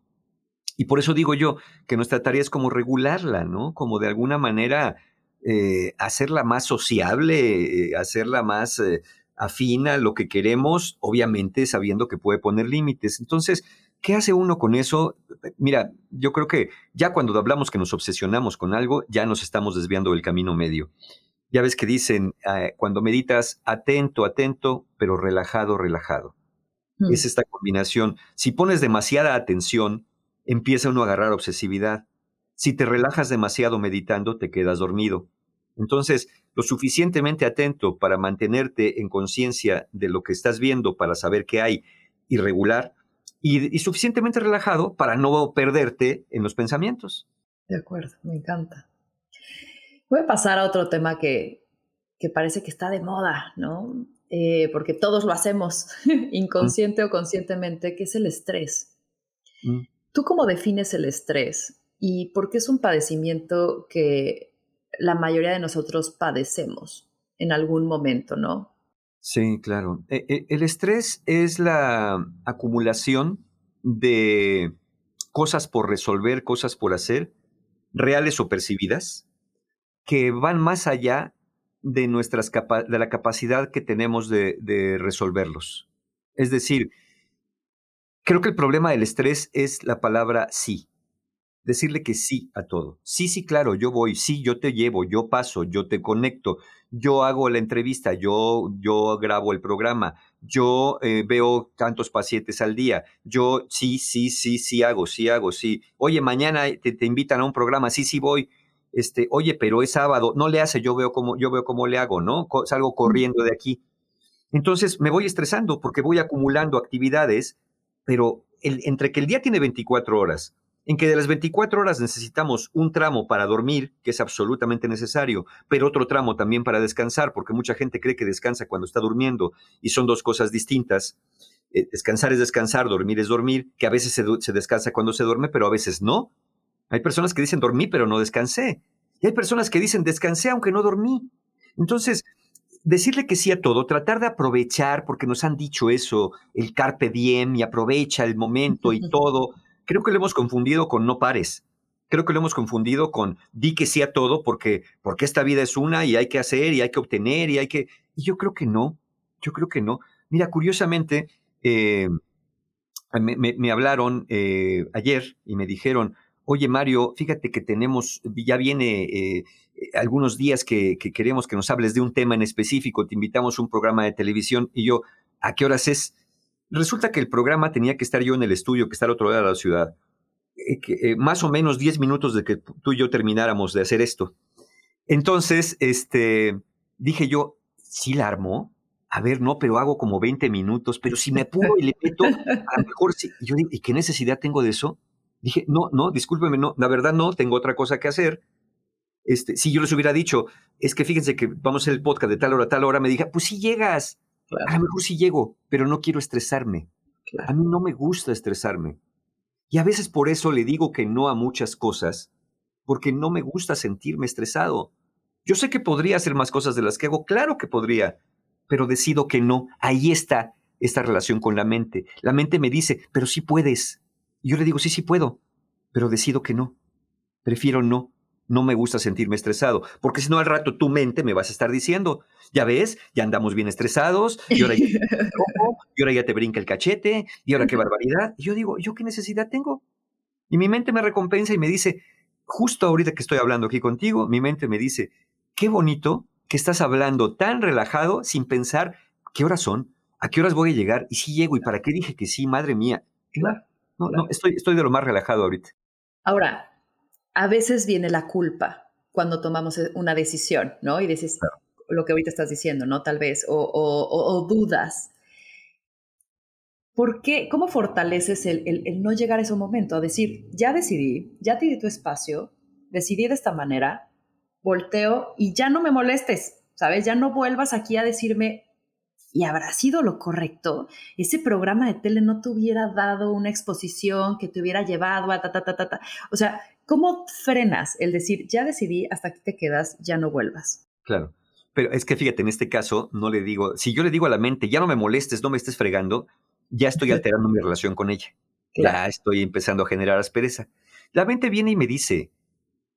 [0.78, 3.74] Y por eso digo yo que nuestra tarea es como regularla, ¿no?
[3.74, 4.96] Como de alguna manera
[5.43, 9.02] eh, hacerla más sociable, eh, hacerla más eh,
[9.36, 13.20] afina a lo que queremos, obviamente sabiendo que puede poner límites.
[13.20, 13.65] Entonces,
[14.01, 15.15] ¿Qué hace uno con eso?
[15.57, 19.75] Mira, yo creo que ya cuando hablamos que nos obsesionamos con algo, ya nos estamos
[19.75, 20.91] desviando del camino medio.
[21.51, 26.36] Ya ves que dicen, ah, cuando meditas, atento, atento, pero relajado, relajado.
[26.99, 27.13] Hmm.
[27.13, 28.17] Es esta combinación.
[28.36, 30.05] Si pones demasiada atención,
[30.45, 32.05] empieza uno a agarrar obsesividad.
[32.55, 35.27] Si te relajas demasiado meditando, te quedas dormido.
[35.75, 41.45] Entonces, lo suficientemente atento para mantenerte en conciencia de lo que estás viendo, para saber
[41.45, 41.83] qué hay,
[42.27, 42.93] y regular,
[43.41, 47.28] y, suficientemente relajado para no perderte en los pensamientos.
[47.67, 48.88] De acuerdo, me encanta.
[50.10, 51.63] Voy a pasar a otro tema que,
[52.19, 54.06] que parece que está de moda, ¿no?
[54.30, 55.88] Eh, porque todos lo hacemos,
[56.32, 58.97] inconsciente o conscientemente, que es el estrés.
[59.63, 59.82] Mm.
[60.12, 61.80] ¿Tú cómo defines el estrés?
[62.00, 64.54] ¿Y por qué es un padecimiento que
[65.00, 68.77] la mayoría de nosotros padecemos en algún momento, ¿no?
[69.30, 70.06] Sí, claro.
[70.08, 73.46] E, e, el estrés es la acumulación
[73.84, 74.72] de
[75.34, 77.34] cosas por resolver, cosas por hacer,
[77.92, 79.28] reales o percibidas,
[80.06, 81.34] que van más allá
[81.82, 85.90] de, nuestras de la capacidad que tenemos de, de resolverlos.
[86.36, 86.92] Es decir,
[88.24, 90.88] creo que el problema del estrés es la palabra sí
[91.67, 92.97] decirle que sí a todo.
[93.03, 96.60] Sí, sí, claro, yo voy, sí, yo te llevo, yo paso, yo te conecto,
[96.91, 102.73] yo hago la entrevista, yo, yo grabo el programa, yo eh, veo tantos pacientes al
[102.73, 105.82] día, yo sí, sí, sí, sí hago, sí hago, sí.
[105.97, 108.49] Oye, mañana te, te invitan a un programa, sí, sí voy.
[108.93, 111.97] Este, oye, pero es sábado, no le hace, yo veo cómo, yo veo cómo le
[111.97, 112.47] hago, ¿no?
[112.63, 113.84] Salgo corriendo de aquí.
[114.53, 117.58] Entonces me voy estresando porque voy acumulando actividades,
[118.06, 120.56] pero el, entre que el día tiene 24 horas,
[120.88, 125.45] en que de las 24 horas necesitamos un tramo para dormir, que es absolutamente necesario,
[125.67, 129.52] pero otro tramo también para descansar, porque mucha gente cree que descansa cuando está durmiendo
[129.82, 131.17] y son dos cosas distintas.
[131.73, 135.50] Eh, descansar es descansar, dormir es dormir, que a veces se, descansa cuando se duerme,
[135.50, 136.32] pero a veces no.
[136.88, 138.82] Hay personas que dicen dormí, pero no descansé.
[139.19, 141.30] Y hay personas que dicen descansé aunque no dormí.
[141.76, 142.23] Entonces,
[142.86, 147.10] decirle que sí a todo, tratar de aprovechar, porque nos han dicho eso, el carpe
[147.10, 149.50] diem y aprovecha el momento y todo,
[149.88, 151.63] creo que lo hemos confundido con no pares.
[152.10, 155.63] Creo que lo hemos confundido con di que sí a todo porque, porque esta vida
[155.63, 157.88] es una y hay que hacer y hay que obtener y hay que...
[158.15, 158.97] Y yo creo que no,
[159.41, 160.00] yo creo que no.
[160.30, 161.28] Mira, curiosamente,
[161.63, 162.10] eh,
[163.19, 169.43] me, hablaron eh, ayer y me dijeron, oye Mario, fíjate que tenemos, ya viene eh,
[169.93, 173.58] algunos días que, que, queremos que nos hables de un tema en específico, te invitamos
[173.58, 175.02] a un programa de televisión y yo,
[175.39, 176.13] ¿a qué horas es?
[176.69, 179.43] Resulta que el programa tenía que estar yo en el estudio, que está otro lado
[179.43, 179.95] de la ciudad,
[180.56, 184.01] eh, eh, más o menos 10 minutos de que tú y yo termináramos de hacer
[184.01, 184.36] esto.
[185.08, 186.60] Entonces, este,
[186.97, 188.73] dije yo, ¿sí la armó?
[189.10, 192.25] A ver, no, pero hago como 20 minutos, pero si me apuro y le meto,
[192.25, 193.32] a lo mejor sí.
[193.39, 194.99] Y yo digo, ¿y qué necesidad tengo de eso?
[195.41, 198.41] Dije, no, no, discúlpeme, no, la verdad no, tengo otra cosa que hacer.
[199.23, 200.47] Este, si yo les hubiera dicho,
[200.80, 202.99] es que fíjense que vamos a hacer el podcast de tal hora a tal hora,
[202.99, 204.19] me dije, pues sí llegas.
[204.67, 206.89] A lo mejor sí llego, pero no quiero estresarme.
[207.47, 208.99] A mí no me gusta estresarme.
[209.69, 212.31] Y a veces por eso le digo que no a muchas cosas,
[212.86, 214.93] porque no me gusta sentirme estresado.
[215.45, 218.19] Yo sé que podría hacer más cosas de las que hago, claro que podría,
[218.67, 219.67] pero decido que no.
[219.79, 222.05] Ahí está esta relación con la mente.
[222.21, 224.01] La mente me dice, pero sí puedes.
[224.41, 225.41] Y yo le digo, sí, sí puedo,
[225.91, 226.75] pero decido que no.
[227.43, 228.13] Prefiero no
[228.47, 231.51] no me gusta sentirme estresado, porque si no al rato tu mente me vas a
[231.51, 232.21] estar diciendo,
[232.53, 234.86] ya ves, ya andamos bien estresados, y ahora ya,
[235.95, 238.33] y ahora ya te brinca el cachete, y ahora qué barbaridad.
[238.38, 239.81] Y yo digo, ¿yo qué necesidad tengo?
[240.49, 242.03] Y mi mente me recompensa y me dice,
[242.45, 245.12] justo ahorita que estoy hablando aquí contigo, mi mente me dice,
[245.55, 248.95] qué bonito que estás hablando tan relajado sin pensar
[249.33, 251.91] qué horas son, a qué horas voy a llegar, y si llego, y para qué
[251.91, 253.03] dije que sí, madre mía.
[253.99, 255.71] No, no, estoy, estoy de lo más relajado ahorita.
[256.23, 256.71] Ahora,
[257.38, 261.00] a veces viene la culpa cuando tomamos e, una decisión, ¿no?
[261.02, 261.38] Y dices
[261.88, 263.04] lo que ahorita estás diciendo, ¿no?
[263.04, 265.12] Tal vez, o, dudas.
[266.95, 267.47] ¿Por qué?
[267.47, 269.95] ¿Cómo fortaleces el, no llegar a ese momento?
[269.95, 272.52] A decir, ya decidí, ya te di tu espacio,
[272.89, 274.10] decidí de esta manera,
[274.63, 277.06] volteo y ya no me molestes, ¿sabes?
[277.06, 278.63] Ya no vuelvas aquí a decirme,
[279.32, 284.39] y habrá sido lo correcto, ese programa de tele no te hubiera dado una exposición
[284.39, 286.02] que te hubiera llevado a ta, ta, ta, ta, ta.
[286.32, 290.88] O sea, ¿Cómo frenas el decir, ya decidí, hasta aquí te quedas, ya no vuelvas?
[291.04, 291.34] Claro.
[291.73, 294.30] Pero es que fíjate, en este caso no le digo, si yo le digo a
[294.30, 296.28] la mente, ya no me molestes, no me estés fregando,
[296.69, 298.28] ya estoy alterando mi relación con ella.
[298.73, 300.69] Ya estoy empezando a generar aspereza.
[301.12, 302.32] La mente viene y me dice,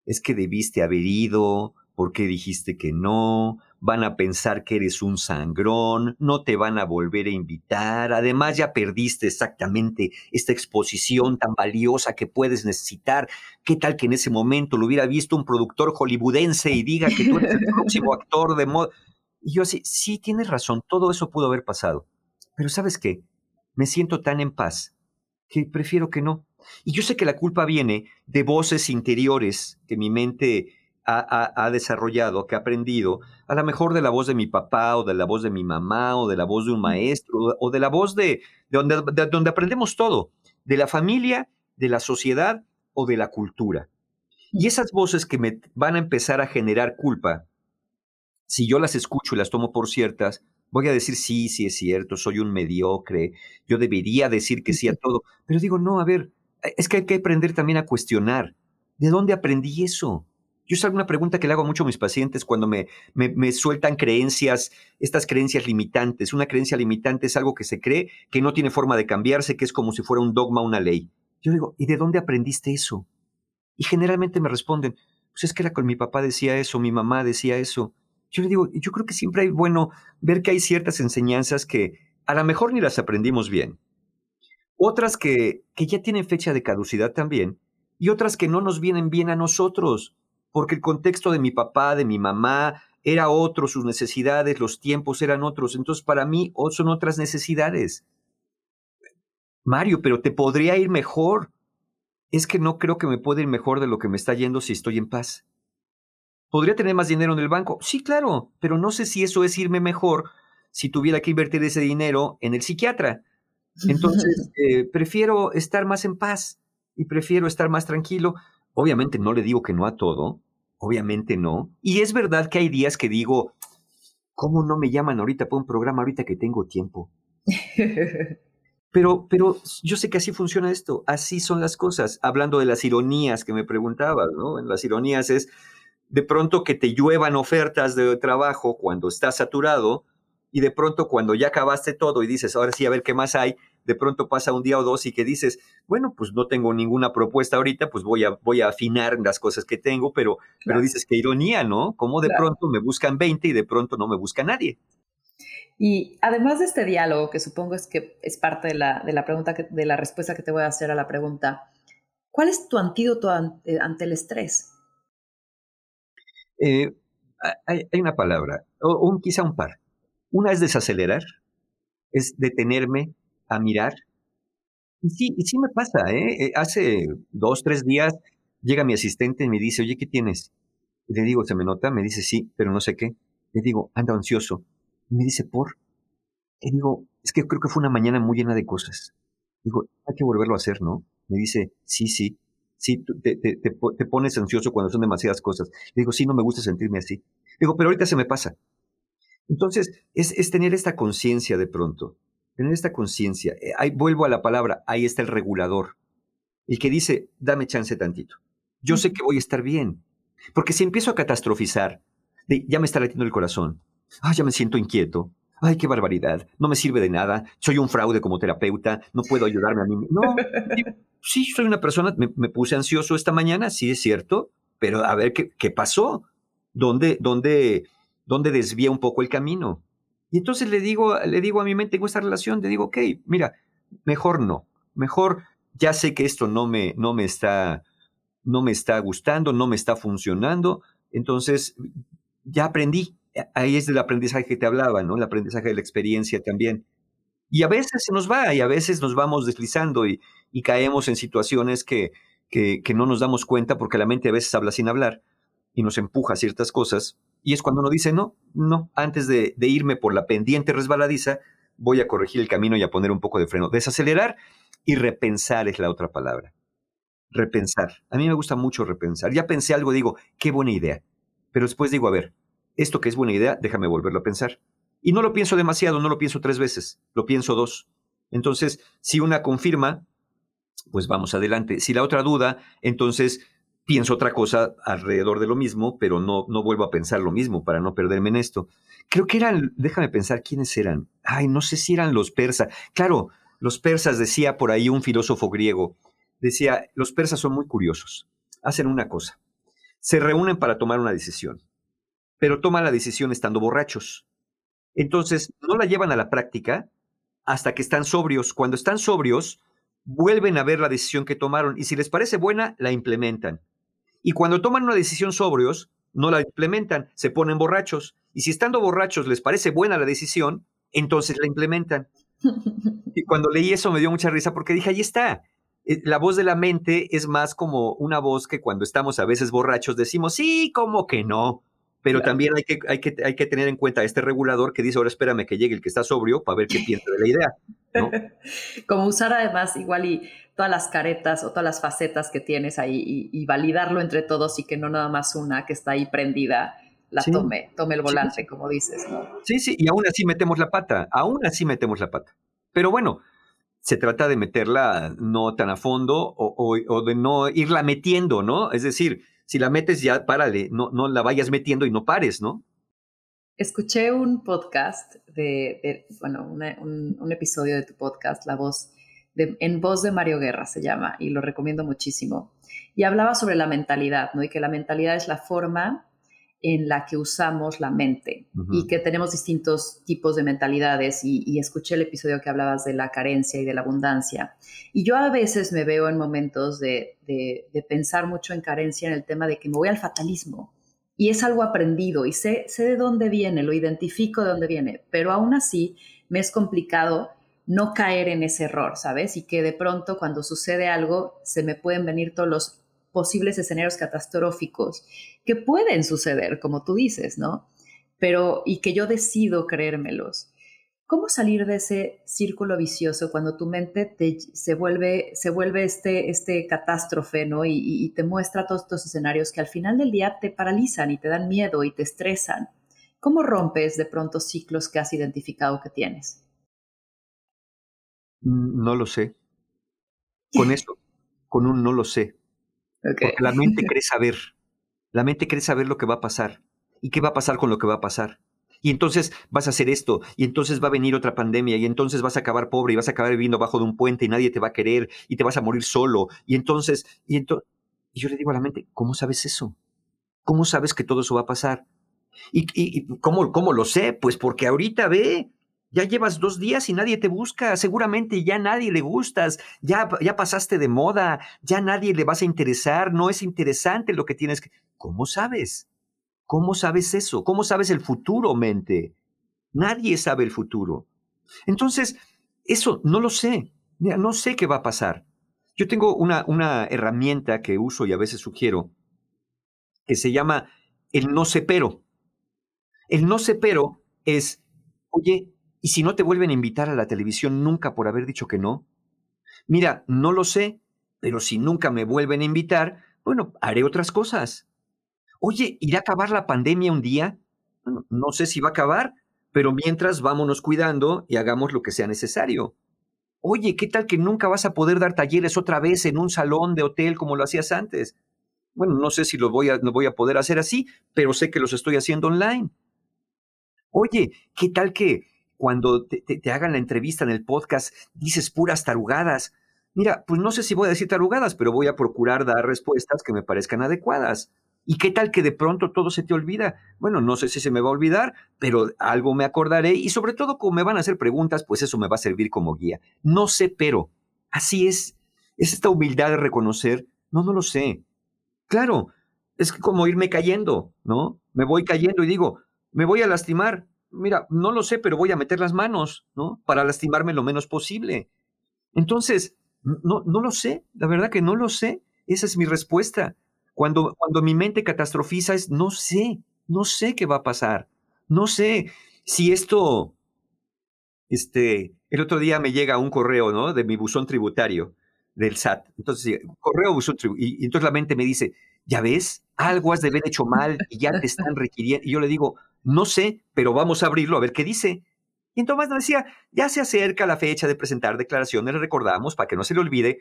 [0.06, 3.58] es que debiste haber ido, ¿por qué dijiste que no?
[3.80, 8.58] Van a pensar que eres un sangrón, no te van a volver a invitar, además
[8.58, 13.28] ya perdiste exactamente esta exposición tan valiosa que puedes necesitar.
[13.64, 17.24] ¿Qué tal que en ese momento lo hubiera visto un productor hollywoodense y diga que
[17.24, 18.90] tú eres el próximo actor de moda?
[19.40, 22.06] Y yo sí, sí, tienes razón, todo eso pudo haber pasado.
[22.56, 23.22] Pero ¿sabes qué?
[23.74, 24.94] Me siento tan en paz
[25.48, 26.44] que prefiero que no.
[26.84, 32.46] Y yo sé que la culpa viene de voces interiores que mi mente ha, desarrollado,
[32.46, 35.24] que ha aprendido, a lo mejor de la voz de mi papá o de la
[35.24, 38.14] voz de mi mamá o de la voz de un maestro o de la voz
[38.14, 40.30] de, donde, donde aprendemos todo,
[40.64, 43.88] de la familia, de la sociedad o de la cultura.
[44.52, 47.46] Y esas voces que me van a empezar a generar culpa,
[48.46, 51.76] si yo las escucho y las tomo por ciertas, voy a decir, sí, sí es
[51.76, 53.32] cierto, soy un mediocre,
[53.66, 56.32] yo debería decir que sí a todo, pero digo, no, a ver,
[56.76, 58.54] es que hay que aprender también a cuestionar.
[58.98, 60.26] ¿De dónde aprendí eso?
[60.70, 63.96] Yo es alguna pregunta que le hago mucho a mis pacientes cuando me, me, sueltan
[63.96, 66.32] creencias, estas creencias limitantes.
[66.32, 69.64] Una creencia limitante es algo que se cree, que no tiene forma de cambiarse, que
[69.64, 71.10] es como si fuera un dogma, una ley.
[71.42, 73.04] Yo digo, ¿y de dónde aprendiste eso?
[73.76, 74.94] Y generalmente me responden,
[75.32, 77.92] pues es que era con mi papá decía eso, mi mamá decía eso.
[78.30, 81.94] Yo le digo, yo creo que siempre hay bueno ver que hay ciertas enseñanzas que
[82.26, 83.80] a lo mejor ni las aprendimos bien.
[84.76, 87.58] Otras que, que ya tienen fecha de caducidad también,
[87.98, 90.14] y otras que no nos vienen bien a nosotros,
[90.52, 95.22] porque el contexto de mi papá, de mi mamá, era otro, sus necesidades, los tiempos
[95.22, 95.74] eran otros.
[95.74, 98.04] Entonces, para mí son otras necesidades.
[99.64, 101.50] Mario, pero te podría ir mejor.
[102.30, 104.60] Es que no creo que me pueda ir mejor de lo que me está yendo
[104.60, 105.44] si estoy en paz.
[106.50, 107.78] ¿Podría tener más dinero en el banco?
[107.80, 110.30] Sí, claro, pero no sé si eso es irme mejor
[110.72, 113.22] si tuviera que invertir ese dinero en el psiquiatra.
[113.88, 116.60] Entonces, eh, prefiero estar más en paz
[116.96, 118.34] y prefiero estar más tranquilo.
[118.80, 120.40] Obviamente no le digo que no a todo,
[120.78, 121.70] obviamente no.
[121.82, 123.52] Y es verdad que hay días que digo,
[124.34, 127.10] ¿cómo no me llaman ahorita para un programa ahorita que tengo tiempo?
[128.92, 132.18] Pero, pero yo sé que así funciona esto, así son las cosas.
[132.22, 134.58] Hablando de las ironías que me preguntabas, ¿no?
[134.58, 135.48] En las ironías es
[136.08, 140.06] de pronto que te lluevan ofertas de trabajo cuando estás saturado
[140.50, 143.36] y de pronto cuando ya acabaste todo y dices, ahora sí, a ver qué más
[143.36, 146.72] hay, de pronto pasa un día o dos y que dices, bueno, pues no tengo
[146.74, 150.80] ninguna propuesta ahorita, pues voy a, voy a afinar las cosas que tengo, pero, pero
[150.80, 151.94] dices, qué ironía, ¿no?
[151.96, 154.78] Como de pronto me buscan 20 y de pronto no me busca nadie.
[155.82, 159.24] Y además de este diálogo, que supongo es que es parte de la, de la
[159.24, 161.70] pregunta, de la respuesta que te voy a hacer a la pregunta,
[162.30, 164.72] ¿cuál es tu antídoto ante, el estrés?
[166.58, 166.94] Eh,
[167.64, 169.80] hay, una palabra, o, quizá un par.
[170.30, 171.22] Una es desacelerar,
[172.12, 173.14] es detenerme,
[173.50, 173.94] a mirar.
[175.02, 176.46] Y sí, y sí me pasa, ¿eh?
[176.46, 176.52] ¿eh?
[176.54, 178.14] Hace dos, tres días
[178.62, 180.52] llega mi asistente y me dice, oye, ¿qué tienes?
[181.08, 181.90] le digo, ¿se me nota?
[181.90, 183.16] Me dice, sí, pero no sé qué.
[183.52, 184.62] Le digo, anda ansioso.
[185.10, 185.76] Y me dice, ¿por?
[186.62, 189.12] Le digo, es que creo que fue una mañana muy llena de cosas.
[189.64, 191.02] Digo, hay que volverlo a hacer, ¿no?
[191.26, 192.38] Me dice, sí, sí,
[192.76, 195.68] sí, te, te, te, pones ansioso cuando son demasiadas cosas.
[195.96, 197.24] Le digo, sí, no me gusta sentirme así.
[197.58, 198.54] digo, pero ahorita se me pasa.
[199.48, 202.16] Entonces, es, es tener esta conciencia de pronto
[202.60, 203.56] tener esta conciencia.
[203.62, 205.96] Eh, vuelvo a la palabra, ahí está el regulador,
[206.66, 208.36] el que dice, dame chance tantito.
[208.82, 210.02] Yo sé que voy a estar bien,
[210.52, 212.02] porque si empiezo a catastrofizar,
[212.48, 213.80] ya me está latiendo el corazón,
[214.34, 215.30] ya me siento inquieto,
[215.62, 219.46] ay, qué barbaridad, no me sirve de nada, soy un fraude como terapeuta, no puedo
[219.46, 220.06] ayudarme a mí.
[220.10, 220.20] No,
[221.22, 225.32] sí, soy una persona, me, puse ansioso esta mañana, sí es cierto, pero a ver
[225.32, 226.24] qué, qué pasó,
[226.74, 227.84] dónde, dónde,
[228.26, 229.82] dónde desvía un poco el camino.
[230.30, 232.98] Y entonces le digo, le digo a mi mente, tengo esta relación, le digo, ok,
[233.26, 233.54] mira,
[234.04, 237.82] mejor no, mejor ya sé que esto no me, no me está,
[238.44, 241.74] no me está gustando, no me está funcionando, entonces
[242.44, 243.16] ya aprendí.
[243.54, 245.16] Ahí es el aprendizaje que te hablaba, ¿no?
[245.16, 246.84] El aprendizaje de la experiencia también.
[247.48, 250.20] Y a veces se nos va, y a veces nos vamos deslizando y,
[250.52, 252.12] y caemos en situaciones que,
[252.48, 255.22] que, que no nos damos cuenta porque la mente a veces habla sin hablar
[255.74, 259.54] y nos empuja a ciertas cosas y es cuando uno dice, no, no, antes de,
[259.60, 261.40] irme por la pendiente resbaladiza,
[261.76, 263.70] voy a corregir el camino y a poner un poco de freno.
[263.70, 264.36] Desacelerar
[264.84, 266.52] y repensar es la otra palabra.
[267.30, 268.02] Repensar.
[268.10, 269.32] A mí me gusta mucho repensar.
[269.32, 271.02] Ya pensé algo, digo, qué buena idea.
[271.52, 272.34] Pero después digo, a ver,
[272.76, 274.60] esto que es buena idea, déjame volverlo a pensar.
[275.00, 277.88] Y no lo pienso demasiado, no lo pienso tres veces, lo pienso dos.
[278.30, 280.04] Entonces, si una confirma,
[280.90, 281.80] pues vamos adelante.
[281.80, 283.46] Si la otra duda, entonces
[283.84, 287.64] pienso otra cosa alrededor de lo mismo, pero no, no vuelvo a pensar lo mismo
[287.64, 288.68] para no perderme en esto.
[289.08, 291.08] Creo que eran, déjame pensar quiénes eran.
[291.24, 292.68] Ay, no sé si eran los persas.
[292.94, 295.96] Claro, los persas, decía por ahí un filósofo griego,
[296.40, 298.28] decía, los persas son muy curiosos.
[298.62, 299.38] Hacen una cosa.
[299.98, 301.62] Se reúnen para tomar una decisión,
[302.38, 304.26] pero toman la decisión estando borrachos.
[304.94, 306.88] Entonces, no la llevan a la práctica
[307.44, 308.54] hasta que están sobrios.
[308.54, 309.60] Cuando están sobrios,
[310.04, 313.60] vuelven a ver la decisión que tomaron y si les parece buena, la implementan.
[314.22, 318.16] Y cuando toman una decisión sobrios, no la implementan, se ponen borrachos.
[318.34, 322.08] Y si estando borrachos les parece buena la decisión, entonces la implementan.
[323.14, 325.42] Y cuando leí eso me dio mucha risa porque dije, ahí está.
[325.84, 329.24] Eh, la voz de la mente es más como una voz que cuando estamos a
[329.24, 331.64] veces borrachos decimos, sí, ¿cómo que no?
[332.02, 334.98] Pero también hay que, hay, que, hay que tener en cuenta este regulador que dice,
[334.98, 337.56] ahora espérame que llegue el que está sobrio para ver qué piensa de la idea.
[338.86, 343.30] Como usar además igual y todas las caretas o todas las facetas que tienes ahí
[343.32, 346.76] y, validarlo entre todos y que no nada más una que está ahí prendida
[347.10, 349.40] la tome, tome el volante, como dices, ¿no?
[349.42, 352.36] Sí, sí, y aún así metemos la pata, aún así metemos la pata.
[352.72, 353.20] Pero bueno,
[353.80, 358.70] se trata de meterla no tan a fondo o, o de no irla metiendo, ¿no?
[358.70, 362.40] Es decir, Si la metes ya, párale, no, no la vayas metiendo y no pares,
[362.40, 362.62] ¿no?
[363.56, 368.92] Escuché un podcast de, bueno, un, episodio de tu podcast, La Voz,
[369.34, 372.52] en voz de Mario Guerra se llama, y lo recomiendo muchísimo.
[372.94, 374.44] Y hablaba sobre la mentalidad, ¿no?
[374.44, 376.08] Y que la mentalidad es la forma
[376.62, 381.94] en la que usamos la mente y que tenemos distintos tipos de mentalidades y, escuché
[381.94, 384.56] el episodio que hablabas de la carencia y de la abundancia.
[384.92, 387.18] Y yo a veces me veo en momentos de,
[387.88, 390.74] pensar mucho en carencia en el tema de que me voy al fatalismo
[391.16, 395.02] y es algo aprendido y sé, sé de dónde viene, lo identifico de dónde viene,
[395.10, 395.96] pero aún así
[396.28, 397.30] me es complicado
[397.66, 399.36] no caer en ese error, ¿sabes?
[399.36, 402.79] Y que de pronto cuando sucede algo se me pueden venir todos los
[403.12, 405.04] posibles escenarios catastróficos
[405.44, 407.68] que pueden suceder, como tú dices, ¿no?
[408.18, 410.52] Pero, y que yo decido creérmelos.
[411.06, 414.14] ¿Cómo salir de ese círculo vicioso cuando tu mente
[414.52, 417.64] se vuelve, se vuelve este, este catástrofe, ¿no?
[417.64, 421.18] Y, y, te muestra todos estos escenarios que al final del día te paralizan y
[421.18, 422.68] te dan miedo y te estresan.
[423.18, 426.44] ¿Cómo rompes de pronto ciclos que has identificado que tienes?
[428.42, 429.34] Mm, no lo sé.
[430.56, 430.98] Con eso,
[431.48, 432.39] con un no lo sé.
[433.02, 434.36] Porque la mente cree saber.
[435.12, 436.62] La mente cree saber lo que va a pasar.
[437.00, 438.38] ¿Y qué va a pasar con lo que va a pasar?
[438.82, 442.22] Y entonces vas a hacer esto, y entonces va a venir otra pandemia, y entonces
[442.22, 444.50] vas a acabar pobre, y vas a acabar viviendo bajo de un puente, y nadie
[444.50, 446.28] te va a querer, y te vas a morir solo.
[446.46, 447.68] Y entonces, y, entonces,
[448.12, 449.76] y yo le digo a la mente, ¿cómo sabes eso?
[450.44, 451.86] ¿Cómo sabes que todo eso va a pasar?
[452.52, 454.14] ¿Y, y cómo, cómo lo sé?
[454.14, 455.50] Pues porque ahorita ve,
[455.90, 460.36] ya llevas dos días y nadie te busca, seguramente ya nadie le gustas, ya, ya
[460.36, 464.60] pasaste de moda, ya nadie le vas a interesar, no es interesante lo que tienes
[464.60, 464.70] que...
[464.96, 465.88] ¿Cómo sabes?
[466.46, 467.44] ¿Cómo sabes eso?
[467.44, 469.14] ¿Cómo sabes el futuro, mente?
[469.72, 471.06] Nadie sabe el futuro.
[471.66, 472.16] Entonces,
[472.64, 475.24] eso no lo sé, no sé qué va a pasar.
[475.76, 478.90] Yo tengo una, una herramienta que uso y a veces sugiero,
[480.06, 480.68] que se llama
[481.12, 482.02] el no sé pero.
[483.08, 484.62] El no sé pero es,
[485.10, 485.48] oye,
[485.80, 488.58] ¿Y si no te vuelven a invitar a la televisión nunca por haber dicho que
[488.58, 488.86] no?
[489.66, 490.80] Mira, no lo sé,
[491.20, 494.66] pero si nunca me vuelven a invitar, bueno, haré otras cosas.
[495.38, 497.38] Oye, ¿irá a acabar la pandemia un día?
[497.84, 499.14] No sé si va a acabar,
[499.52, 502.74] pero mientras vámonos cuidando y hagamos lo que sea necesario.
[503.40, 506.74] Oye, ¿qué tal que nunca vas a poder dar talleres otra vez en un salón
[506.74, 508.16] de hotel como lo hacías antes?
[508.74, 511.50] Bueno, no sé si lo voy a, no voy a poder hacer así, pero sé
[511.50, 512.68] que los estoy haciendo online.
[513.90, 515.26] Oye, ¿qué tal que
[515.60, 519.52] cuando te, hagan la entrevista en el podcast dices puras tarugadas.
[519.92, 523.22] Mira, pues no sé si voy a decir tarugadas, pero voy a procurar dar respuestas
[523.22, 524.50] que me parezcan adecuadas.
[524.86, 526.76] ¿Y qué tal que de pronto todo se te olvida?
[526.98, 530.32] Bueno, no sé si se me va a olvidar, pero algo me acordaré y sobre
[530.32, 532.98] todo como me van a hacer preguntas, pues eso me va a servir como guía.
[533.22, 534.08] No sé, pero
[534.50, 535.14] así es.
[535.58, 538.02] Es esta humildad de reconocer, no, no lo sé.
[538.66, 539.08] Claro,
[539.58, 541.38] es como irme cayendo, ¿no?
[541.52, 542.60] Me voy cayendo y digo,
[542.92, 546.60] me voy a lastimar mira, no lo sé, pero voy a meter las manos, ¿no?
[546.64, 548.28] Para lastimarme lo menos posible.
[548.94, 552.02] Entonces, no, no lo sé, la verdad que no lo sé.
[552.26, 553.36] Esa es mi respuesta.
[553.74, 557.88] Cuando, cuando mi mente catastrofiza es, no sé, no sé qué va a pasar.
[558.28, 558.92] No sé
[559.24, 560.14] si esto,
[561.28, 563.72] este, el otro día me llega un correo, ¿no?
[563.72, 564.94] De mi buzón tributario
[565.34, 565.86] del SAT.
[565.98, 567.48] Entonces, correo buzón tributario.
[567.48, 568.54] Y, y entonces la mente me dice,
[568.84, 572.06] ya ves, algo has de haber hecho mal y ya te están requiriendo.
[572.06, 575.04] Y yo le digo, no sé, pero vamos a abrirlo a ver qué dice.
[575.54, 579.56] Y entonces nos decía, ya se acerca la fecha de presentar declaraciones, recordamos para que
[579.56, 580.20] no se le olvide.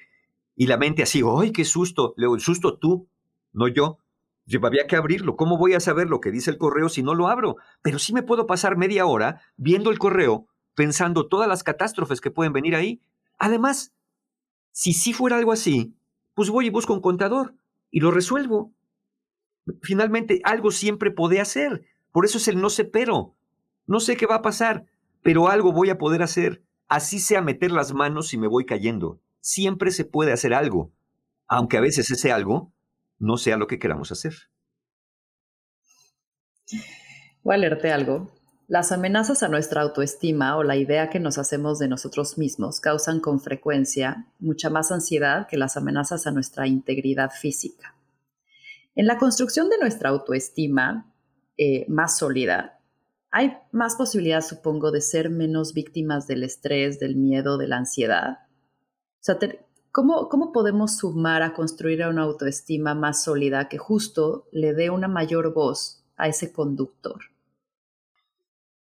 [0.55, 2.13] Y la mente así, ¡ay, qué susto!
[2.17, 3.07] Le el susto tú,
[3.53, 3.99] no yo.
[4.45, 5.35] Yo había que abrirlo.
[5.35, 7.57] ¿Cómo voy a saber lo que dice el correo si no lo abro?
[7.83, 12.31] Pero sí me puedo pasar media hora viendo el correo, pensando todas las catástrofes que
[12.31, 12.99] pueden venir ahí.
[13.37, 13.93] Además,
[14.71, 15.93] si sí fuera algo así,
[16.33, 17.53] pues voy y busco un contador
[17.91, 18.73] y lo resuelvo.
[19.83, 21.85] Finalmente, algo siempre puede hacer.
[22.11, 23.35] Por eso es el no sé pero.
[23.85, 24.85] No sé qué va a pasar,
[25.21, 26.63] pero algo voy a poder hacer.
[26.87, 29.19] Así sea meter las manos y me voy cayendo.
[29.41, 30.91] Siempre se puede hacer algo,
[31.47, 32.71] aunque a veces ese algo
[33.19, 34.33] no sea lo que queramos hacer.
[37.43, 38.31] Voy a leerte algo.
[38.67, 43.19] Las amenazas a nuestra autoestima o la idea que nos hacemos de nosotros mismos causan
[43.19, 47.95] con frecuencia mucha más ansiedad que las amenazas a nuestra integridad física.
[48.95, 51.11] En la construcción de nuestra autoestima,
[51.61, 52.79] eh, más sólida,
[53.31, 58.39] hay más posibilidad, supongo, de ser menos víctimas del estrés, del miedo, de la ansiedad.
[58.41, 59.37] O sea,
[59.91, 65.07] ¿cómo, ¿cómo podemos sumar a construir una autoestima más sólida que justo le dé una
[65.07, 67.19] mayor voz a ese conductor?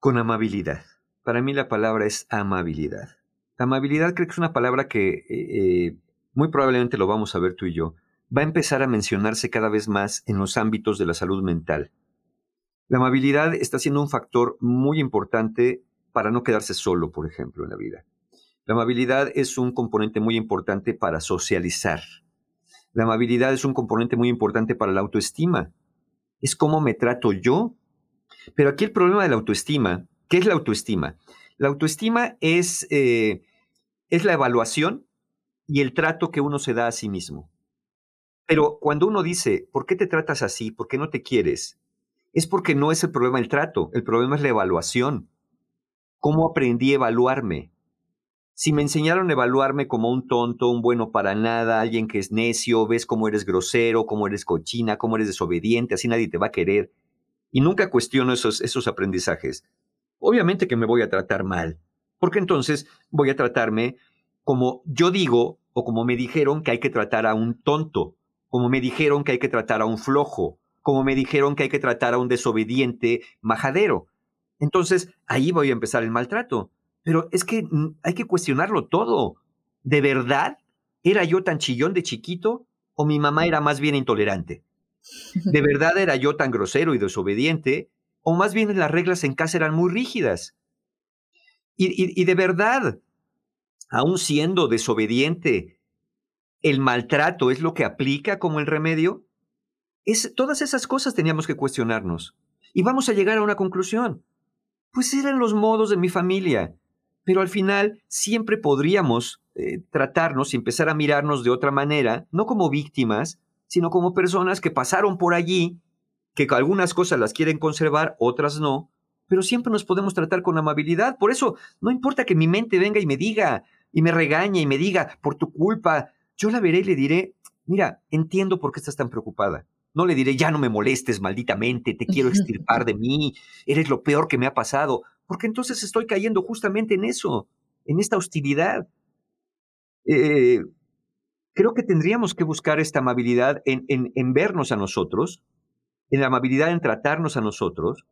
[0.01, 0.83] Con amabilidad.
[1.23, 3.11] Para mí la palabra es amabilidad.
[3.57, 5.97] amabilidad creo que es una palabra que eh, eh,
[6.33, 7.95] muy probablemente lo vamos a ver tú y yo.
[8.37, 11.93] va a empezar a mencionarse cada vez más en los ámbitos de la salud mental.
[12.95, 15.82] La amabilidad está siendo un factor muy importante
[16.12, 18.05] para no quedarse solo, por ejemplo, en la vida.
[18.66, 21.99] La amabilidad es un componente muy importante para socializar.
[22.92, 25.72] La amabilidad es un componente muy importante para la autoestima.
[26.40, 27.74] Es cómo me trato yo.
[28.55, 31.16] Pero aquí el problema de la autoestima, ¿qué es la autoestima?
[31.57, 33.42] La autoestima es, eh,
[34.09, 35.05] es la evaluación
[35.66, 37.51] y el trato que uno se da a sí mismo.
[38.47, 40.70] Pero cuando uno dice, ¿por qué te tratas así?
[40.70, 41.80] ¿Por qué no te quieres?
[42.35, 45.28] Es porque no es el problema el trato, el problema es la evaluación.
[46.18, 47.70] ¿Cómo aprendí a evaluarme?
[48.55, 52.32] Si me enseñaron a evaluarme como un tonto, un bueno para nada, alguien que es
[52.32, 56.47] necio, ves cómo eres grosero, cómo eres cochina, cómo eres desobediente, así nadie te va
[56.47, 56.93] a querer.
[57.53, 59.64] Y nunca cuestiono esos, esos aprendizajes.
[60.18, 61.78] Obviamente que me voy a tratar mal,
[62.18, 63.97] porque entonces voy a tratarme
[64.43, 68.16] como yo digo o como me dijeron que hay que tratar a un tonto,
[68.49, 71.68] como me dijeron que hay que tratar a un flojo, como me dijeron que hay
[71.70, 74.07] que tratar a un desobediente majadero.
[74.59, 76.70] Entonces, ahí voy a empezar el maltrato.
[77.03, 79.37] Pero es que mm, hay que cuestionarlo todo.
[79.82, 80.59] ¿De verdad
[81.03, 84.62] era yo tan chillón de chiquito o mi mamá era más bien intolerante?
[85.32, 87.89] ¿De verdad era yo tan grosero y desobediente
[88.20, 90.55] o más bien las reglas en casa eran muy rígidas?
[91.78, 92.99] Y, y de verdad,
[93.89, 95.78] aún siendo desobediente,
[96.61, 99.24] el maltrato es lo que aplica como el remedio?
[100.05, 102.37] Es, todas esas cosas teníamos que cuestionarnos.
[102.73, 104.23] Y vamos a llegar a una conclusión.
[104.93, 106.75] Pues eran los modos de mi familia.
[107.25, 112.45] Pero al final siempre podríamos eh, tratarnos y empezar a mirarnos de otra manera, no
[112.45, 115.79] como víctimas, sino como personas que pasaron por allí,
[116.35, 118.91] que algunas cosas las quieren conservar, otras no,
[119.29, 121.17] pero siempre nos podemos tratar con amabilidad.
[121.19, 124.67] Por eso, no importa que mi mente venga y me diga, y me regañe y
[124.67, 127.35] me diga, por tu culpa, yo la veré y le diré,
[127.65, 129.67] mira, entiendo por qué estás tan preocupada.
[129.95, 133.34] No le diré, ya no me molestes, malditamente, te quiero extirpar de mí,
[133.64, 137.49] eres lo peor que me ha pasado, porque entonces estoy cayendo justamente en eso,
[137.84, 138.88] en esta hostilidad.
[140.07, 140.61] Eh,
[141.55, 145.42] creo que tendríamos que buscar esta amabilidad en, en, en vernos a nosotros,
[146.11, 148.05] en la amabilidad en tratarnos a nosotros.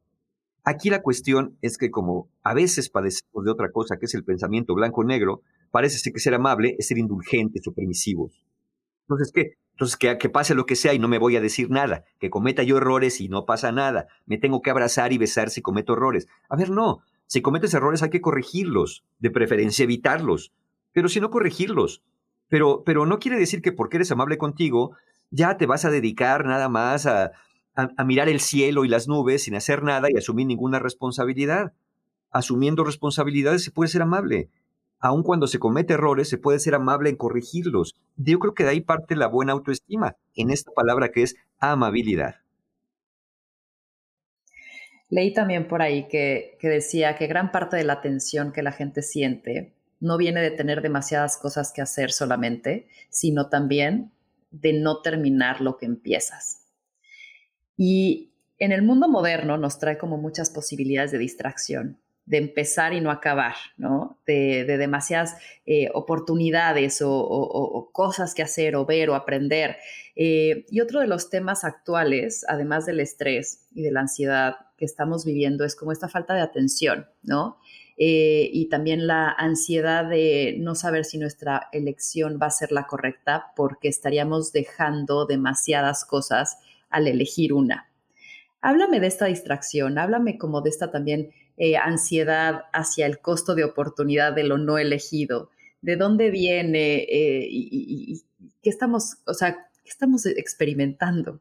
[0.64, 4.24] Aquí la cuestión es que como a veces padecemos de otra cosa, que es el
[4.24, 8.44] pensamiento blanco-negro, parece que ser amable es ser indulgentes o permisivos.
[9.02, 9.56] Entonces, ¿qué?
[9.72, 12.62] Entonces, que, pase lo que sea y no me voy a decir nada, que cometa
[12.62, 16.28] yo errores y no pasa nada, me tengo que abrazar y besar si cometo errores.
[16.48, 20.52] A ver, no, si cometes errores hay que corregirlos, de preferencia evitarlos,
[20.92, 22.02] pero si no corregirlos.
[22.48, 24.94] Pero, pero no quiere decir que porque eres amable contigo,
[25.30, 27.32] ya te vas a dedicar nada más a,
[27.74, 31.72] a mirar el cielo y las nubes sin hacer nada y asumir ninguna responsabilidad.
[32.30, 34.50] Asumiendo responsabilidades se puede ser amable
[35.02, 37.96] aun cuando se comete errores, se puede ser amable en corregirlos.
[38.16, 42.36] Yo creo que de ahí parte la buena autoestima, en esta palabra que es amabilidad.
[45.10, 48.72] Leí también por ahí que, que decía que gran parte de la tensión que la
[48.72, 54.12] gente siente no viene de tener demasiadas cosas que hacer solamente, sino también
[54.52, 56.68] de no terminar lo que empiezas.
[57.76, 62.01] Y en el mundo moderno nos trae como muchas posibilidades de distracción
[62.32, 64.18] de empezar y no acabar, ¿no?
[64.26, 69.76] De, demasiadas eh, oportunidades o, cosas que hacer o ver o aprender.
[70.16, 74.86] Eh, y otro de los temas actuales, además del estrés y de la ansiedad que
[74.86, 77.58] estamos viviendo, es como esta falta de atención, ¿no?
[77.98, 82.86] Eh, y también la ansiedad de no saber si nuestra elección va a ser la
[82.86, 86.56] correcta porque estaríamos dejando demasiadas cosas
[86.88, 87.90] al elegir una.
[88.62, 93.64] Háblame de esta distracción, háblame como de esta también eh, ansiedad hacia el costo de
[93.64, 95.50] oportunidad de lo no elegido?
[95.80, 98.22] ¿De dónde viene eh, y,
[98.62, 101.40] qué estamos, o sea, qué estamos experimentando?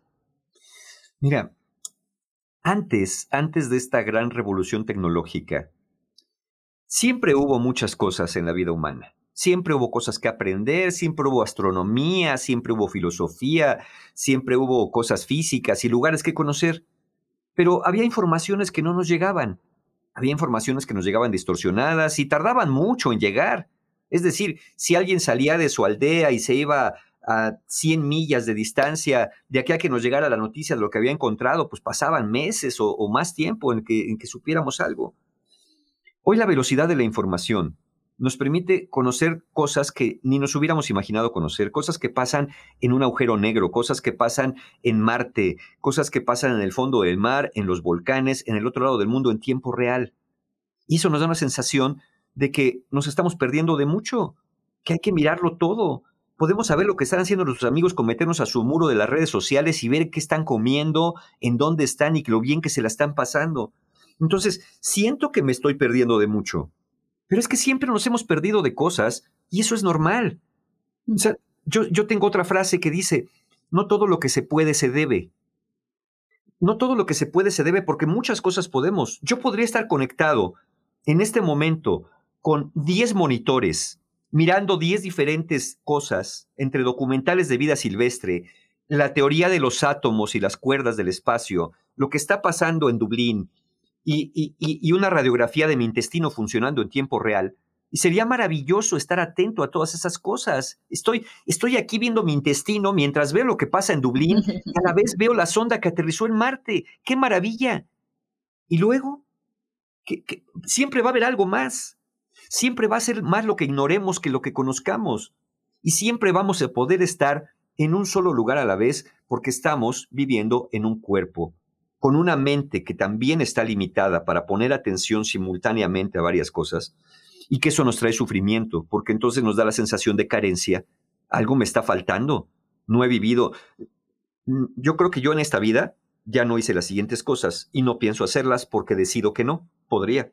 [1.19, 1.53] Mira,
[2.63, 5.69] antes, antes de esta gran revolución tecnológica,
[6.87, 9.15] siempre hubo muchas cosas en la vida humana.
[9.33, 13.79] Siempre hubo cosas que aprender, siempre hubo astronomía, siempre hubo filosofía,
[14.13, 16.85] siempre hubo cosas físicas y lugares que conocer.
[17.53, 19.59] Pero había informaciones que no nos llegaban
[20.13, 23.69] había informaciones que nos llegaban distorsionadas y tardaban mucho en llegar.
[24.09, 26.95] Es decir, si alguien salía de su aldea y se iba
[27.25, 30.89] a 100 millas de distancia de aquí a que nos llegara la noticia de lo
[30.89, 35.15] que había encontrado, pues pasaban meses o, más tiempo en que, en que supiéramos algo.
[36.23, 37.77] Hoy la velocidad de la información
[38.21, 42.49] nos permite conocer cosas que ni nos hubiéramos imaginado conocer, cosas que pasan
[42.79, 47.01] en un agujero negro, cosas que pasan en Marte, cosas que pasan en el fondo
[47.01, 50.13] del mar, en los volcanes, en el otro lado del mundo en tiempo real.
[50.85, 51.99] Y eso nos da una sensación
[52.35, 54.35] de que nos estamos perdiendo de mucho,
[54.83, 56.03] que hay que mirarlo todo,
[56.37, 59.09] podemos saber lo que están haciendo nuestros amigos con meternos a su muro de las
[59.09, 62.83] redes sociales y ver qué están comiendo, en dónde están y lo bien que se
[62.83, 63.73] la están pasando.
[64.19, 66.69] Entonces, siento que me estoy perdiendo de mucho,
[67.31, 70.41] pero es que siempre nos hemos perdido de cosas y eso es normal.
[71.63, 73.29] Yo, yo tengo otra frase que dice,
[73.69, 75.31] no todo lo que se puede se debe.
[76.59, 79.17] No todo lo que se puede se debe porque muchas cosas podemos.
[79.21, 80.55] Yo podría estar conectado
[81.05, 82.09] en este momento
[82.41, 84.01] con 10 monitores,
[84.31, 88.51] mirando 10 diferentes cosas entre documentales de vida silvestre,
[88.89, 92.97] la teoría de los átomos y las cuerdas del espacio, lo que está pasando en
[92.97, 93.49] Dublín
[94.03, 97.55] y, y una radiografía de mi intestino funcionando en tiempo real,
[97.91, 100.79] y sería maravilloso estar atento a todas esas cosas.
[100.89, 104.81] Estoy, estoy aquí viendo mi intestino mientras veo lo que pasa en Dublín y a
[104.81, 106.85] la vez veo la sonda que aterrizó en Marte.
[107.03, 107.85] ¡Qué maravilla!
[108.69, 109.25] Y luego,
[110.63, 111.97] siempre va a haber algo más.
[112.47, 115.33] Siempre va a ser más lo que ignoremos que lo que conozcamos.
[115.83, 120.07] Y siempre vamos a poder estar en un solo lugar a la vez porque estamos
[120.11, 121.53] viviendo en un cuerpo,
[122.01, 126.95] con una mente que también está limitada para poner atención simultáneamente a varias cosas
[127.47, 130.83] y que eso nos trae sufrimiento, porque entonces nos da la sensación de carencia.
[131.29, 132.49] Algo me está faltando,
[132.87, 133.51] no he vivido.
[134.47, 135.93] Mm, yo creo que yo en esta vida
[136.25, 140.31] ya no hice las siguientes cosas y no pienso hacerlas porque decido que no, podría.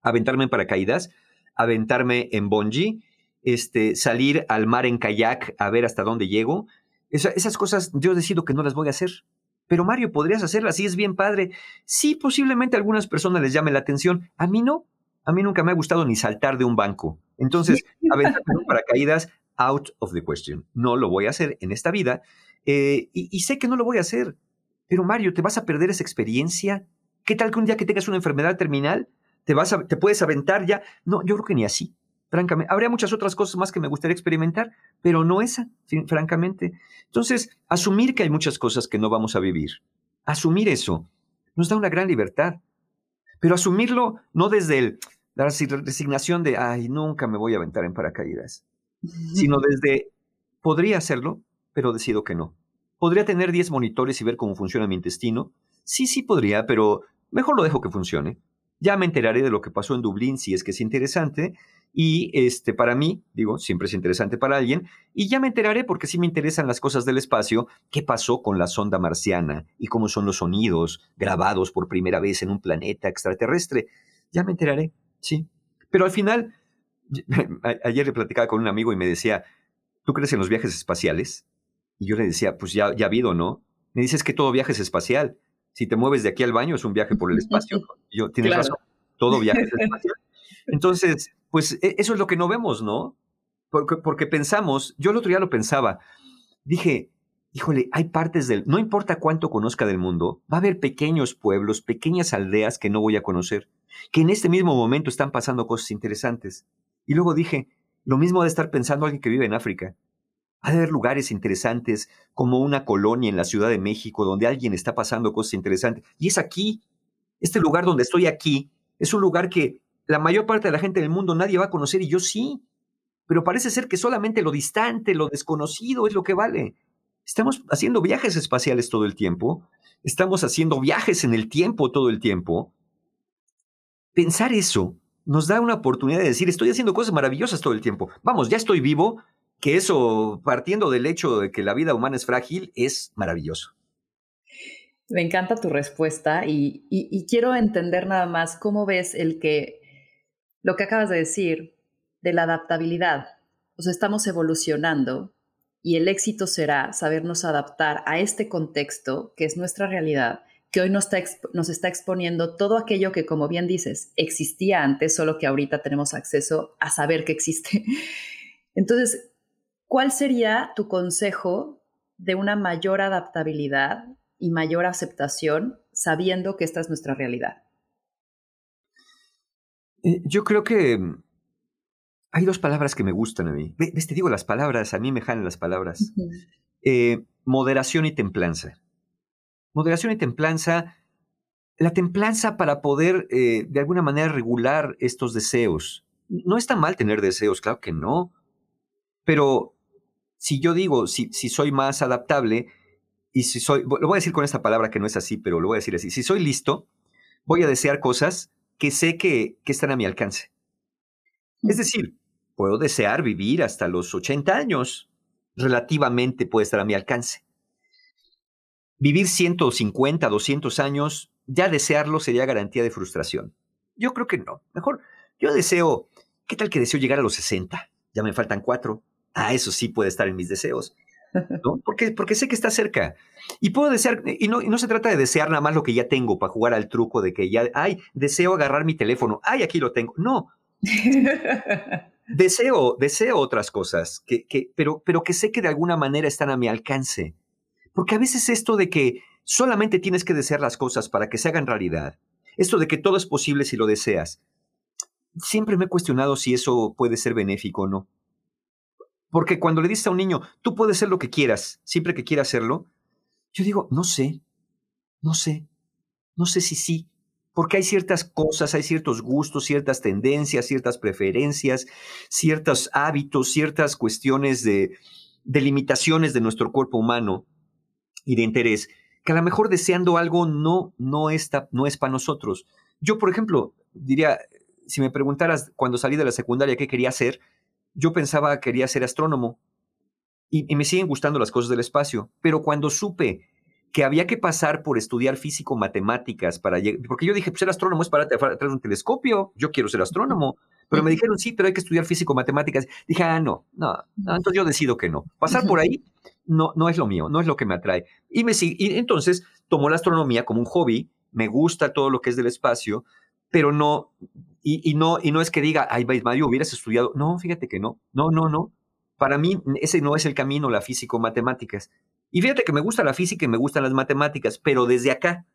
[0.00, 1.10] Aventarme en paracaídas,
[1.54, 3.00] aventarme en bungee,
[3.42, 6.68] este, salir al mar en kayak a ver hasta dónde llego.
[7.10, 9.10] esas cosas yo decido que no las voy a hacer.
[9.66, 11.50] Pero Mario, podrías hacerlas y es bien padre.
[11.84, 14.30] Sí, posiblemente a algunas personas les llame la atención.
[14.36, 14.86] A mí no.
[15.24, 17.18] A mí nunca me ha gustado ni saltar de un banco.
[17.36, 20.64] Entonces, aventarme paracaídas, out of the question.
[20.74, 22.22] No lo voy a hacer en esta vida
[22.64, 24.36] eh, y, sé que no lo voy a hacer.
[24.88, 26.84] Pero Mario, ¿te vas a perder esa experiencia?
[27.24, 29.08] ¿Qué tal que un día que tengas una enfermedad terminal,
[29.44, 30.82] te, vas a, te puedes aventar ya?
[31.04, 31.94] No, yo creo que ni así.
[32.28, 35.68] Francamente, habría muchas otras cosas más que me gustaría experimentar, pero no esa,
[36.06, 36.72] francamente.
[37.06, 39.82] Entonces, asumir que hay muchas cosas que no vamos a vivir,
[40.24, 41.06] asumir eso,
[41.54, 42.56] nos da una gran libertad.
[43.40, 44.98] Pero asumirlo no desde el,
[45.34, 48.64] la resignación de, ay, nunca me voy a aventar en paracaídas,
[49.34, 50.08] sino desde,
[50.62, 52.54] podría hacerlo, pero decido que no.
[52.98, 55.52] ¿Podría tener 10 monitores y ver cómo funciona mi intestino?
[55.84, 58.38] Sí, sí podría, pero mejor lo dejo que funcione.
[58.80, 61.58] Ya me enteraré de lo que pasó en Dublín si es que es interesante.
[61.98, 64.86] Y este, para mí, digo, siempre es interesante para alguien.
[65.14, 68.58] Y ya me enteraré, porque sí me interesan las cosas del espacio, qué pasó con
[68.58, 73.08] la sonda marciana y cómo son los sonidos grabados por primera vez en un planeta
[73.08, 73.86] extraterrestre.
[74.30, 74.92] Ya me enteraré.
[75.20, 75.46] Sí.
[75.88, 76.52] Pero al final,
[77.82, 79.44] ayer le platicaba con un amigo y me decía,
[80.04, 81.46] ¿tú crees en los viajes espaciales?
[81.98, 83.62] Y yo le decía, pues ya, ya ha habido, ¿no?
[83.94, 85.38] Me dices que todo viaje es espacial.
[85.72, 87.80] Si te mueves de aquí al baño es un viaje por el espacio.
[88.12, 88.76] yo, tienes razón,
[89.16, 90.14] todo viaje es espacial.
[90.66, 93.16] Entonces, pues e, eso es lo que no vemos, ¿no?
[93.70, 95.98] Porque, porque pensamos, yo el otro día lo pensaba,
[96.64, 97.10] dije,
[97.52, 101.82] híjole, hay partes del, no importa cuánto conozca del mundo, va a haber pequeños pueblos,
[101.82, 103.68] pequeñas aldeas que no voy a conocer
[104.12, 106.66] que en este mismo momento están pasando cosas interesantes.
[107.06, 107.68] Y luego dije,
[108.04, 109.94] lo mismo de estar pensando alguien que vive en África.
[110.60, 114.74] Ha de haber lugares interesantes, como una colonia en la Ciudad de México, donde alguien
[114.74, 116.04] está pasando cosas interesantes.
[116.18, 116.82] Y es aquí,
[117.40, 121.00] este lugar donde estoy aquí, es un lugar que la mayor parte de la gente
[121.00, 122.62] del mundo nadie va a conocer y yo sí.
[123.26, 126.74] Pero parece ser que solamente lo distante, lo desconocido es lo que vale.
[127.24, 129.68] Estamos haciendo viajes espaciales todo el tiempo,
[130.04, 132.72] estamos haciendo viajes en el tiempo todo el tiempo,
[134.14, 134.94] pensar eso
[135.26, 138.08] nos da una oportunidad de decir, estoy haciendo cosas maravillosas todo el tiempo.
[138.22, 139.22] Vamos, ya estoy vivo,
[139.60, 143.72] que eso, partiendo del hecho de que la vida humana es frágil, es maravilloso.
[145.08, 149.80] Me encanta tu respuesta y, y, quiero entender nada más cómo ves el que,
[150.66, 151.76] lo que acabas de decir,
[152.22, 153.28] de la adaptabilidad.
[153.76, 155.32] O sea, estamos evolucionando
[155.80, 160.40] y el éxito será sabernos adaptar a este contexto, que es nuestra realidad,
[160.72, 165.14] que hoy nos está, nos está exponiendo todo aquello que, como bien dices, existía antes,
[165.14, 167.84] solo que ahorita tenemos acceso a saber que existe.
[168.74, 169.30] Entonces,
[169.86, 171.80] ¿cuál sería tu consejo
[172.18, 174.06] de una mayor adaptabilidad
[174.40, 177.62] y mayor aceptación sabiendo que esta es nuestra realidad?
[180.06, 180.98] Eh, yo creo que
[182.30, 183.74] hay dos palabras que me gustan a mí.
[183.76, 186.12] Te digo las palabras, a mí me jalan las palabras.
[186.82, 188.80] Eh, moderación y templanza
[189.76, 190.96] moderación y templanza,
[191.76, 196.06] la templanza para poder eh, de alguna manera regular estos deseos.
[196.30, 198.32] No está mal tener deseos, claro que no,
[199.24, 199.74] pero
[200.38, 202.68] si yo digo, si, si soy más adaptable
[203.32, 205.60] y si soy, lo voy a decir con esta palabra que no es así, pero
[205.60, 206.88] lo voy a decir así, si soy listo,
[207.44, 210.50] voy a desear cosas que sé que, que están a mi alcance.
[211.62, 212.14] Es decir,
[212.54, 215.08] puedo desear vivir hasta los 80 años,
[215.56, 217.44] relativamente puede estar a mi alcance.
[218.98, 223.54] Vivir 150, 200 años, ya desearlo sería garantía de frustración.
[223.94, 224.62] Yo creo que no.
[224.72, 225.00] Mejor,
[225.38, 226.08] yo deseo,
[226.46, 227.90] ¿qué tal que deseo llegar a los 60?
[228.14, 229.02] Ya me faltan cuatro.
[229.34, 230.94] Ah, eso sí puede estar en mis deseos.
[231.32, 231.78] ¿No?
[231.84, 233.14] Porque, porque sé que está cerca.
[233.60, 235.94] Y puedo desear, y no, y no se trata de desear nada más lo que
[235.94, 239.62] ya tengo para jugar al truco de que ya, ay, deseo agarrar mi teléfono, ay,
[239.62, 240.14] aquí lo tengo.
[240.16, 240.48] No.
[242.28, 246.50] deseo, deseo otras cosas, que, que, pero, pero que sé que de alguna manera están
[246.50, 247.34] a mi alcance.
[247.92, 251.48] Porque a veces esto de que solamente tienes que desear las cosas para que se
[251.48, 252.18] hagan realidad,
[252.56, 254.40] esto de que todo es posible si lo deseas,
[255.36, 258.06] siempre me he cuestionado si eso puede ser benéfico o no.
[259.30, 262.24] Porque cuando le dices a un niño, tú puedes ser lo que quieras, siempre que
[262.24, 262.86] quieras hacerlo,
[263.52, 264.40] yo digo, no sé,
[265.22, 265.66] no sé,
[266.36, 267.08] no sé si sí,
[267.54, 271.86] porque hay ciertas cosas, hay ciertos gustos, ciertas tendencias, ciertas preferencias,
[272.28, 274.98] ciertos hábitos, ciertas cuestiones de,
[275.44, 277.46] de limitaciones de nuestro cuerpo humano
[278.26, 278.88] y de interés,
[279.24, 282.66] que a lo mejor deseando algo no, no, está, no es para nosotros.
[283.00, 284.38] Yo, por ejemplo, diría,
[284.86, 287.40] si me preguntaras cuando salí de la secundaria qué quería hacer,
[287.96, 289.58] yo pensaba que quería ser astrónomo
[290.48, 293.48] y, me siguen gustando las cosas del espacio, pero cuando supe
[293.92, 298.02] que había que pasar por estudiar físico-matemáticas para llegar, porque yo dije, pues ser astrónomo
[298.02, 300.56] es para atrás de un telescopio, yo quiero ser astrónomo,
[300.88, 302.86] pero me dijeron, sí, pero hay que estudiar físico-matemáticas.
[303.08, 305.24] Dije, ah, no, no, entonces yo decido que no.
[305.38, 306.04] Pasar por ahí
[306.44, 308.04] no, no es lo mío, no es lo que me atrae.
[308.30, 312.30] Y, me, y entonces tomó la astronomía como un hobby, me gusta todo lo que
[312.30, 313.04] es del espacio,
[313.50, 314.12] pero no,
[314.68, 317.12] y, no, y no es que diga, ay, Mario, hubieras estudiado.
[317.14, 318.72] No, fíjate que no, no, no, no.
[319.16, 321.92] Para mí ese no es el camino, la físico-matemáticas.
[322.32, 325.46] Y fíjate que me gusta la física y me gustan las matemáticas, pero desde acá,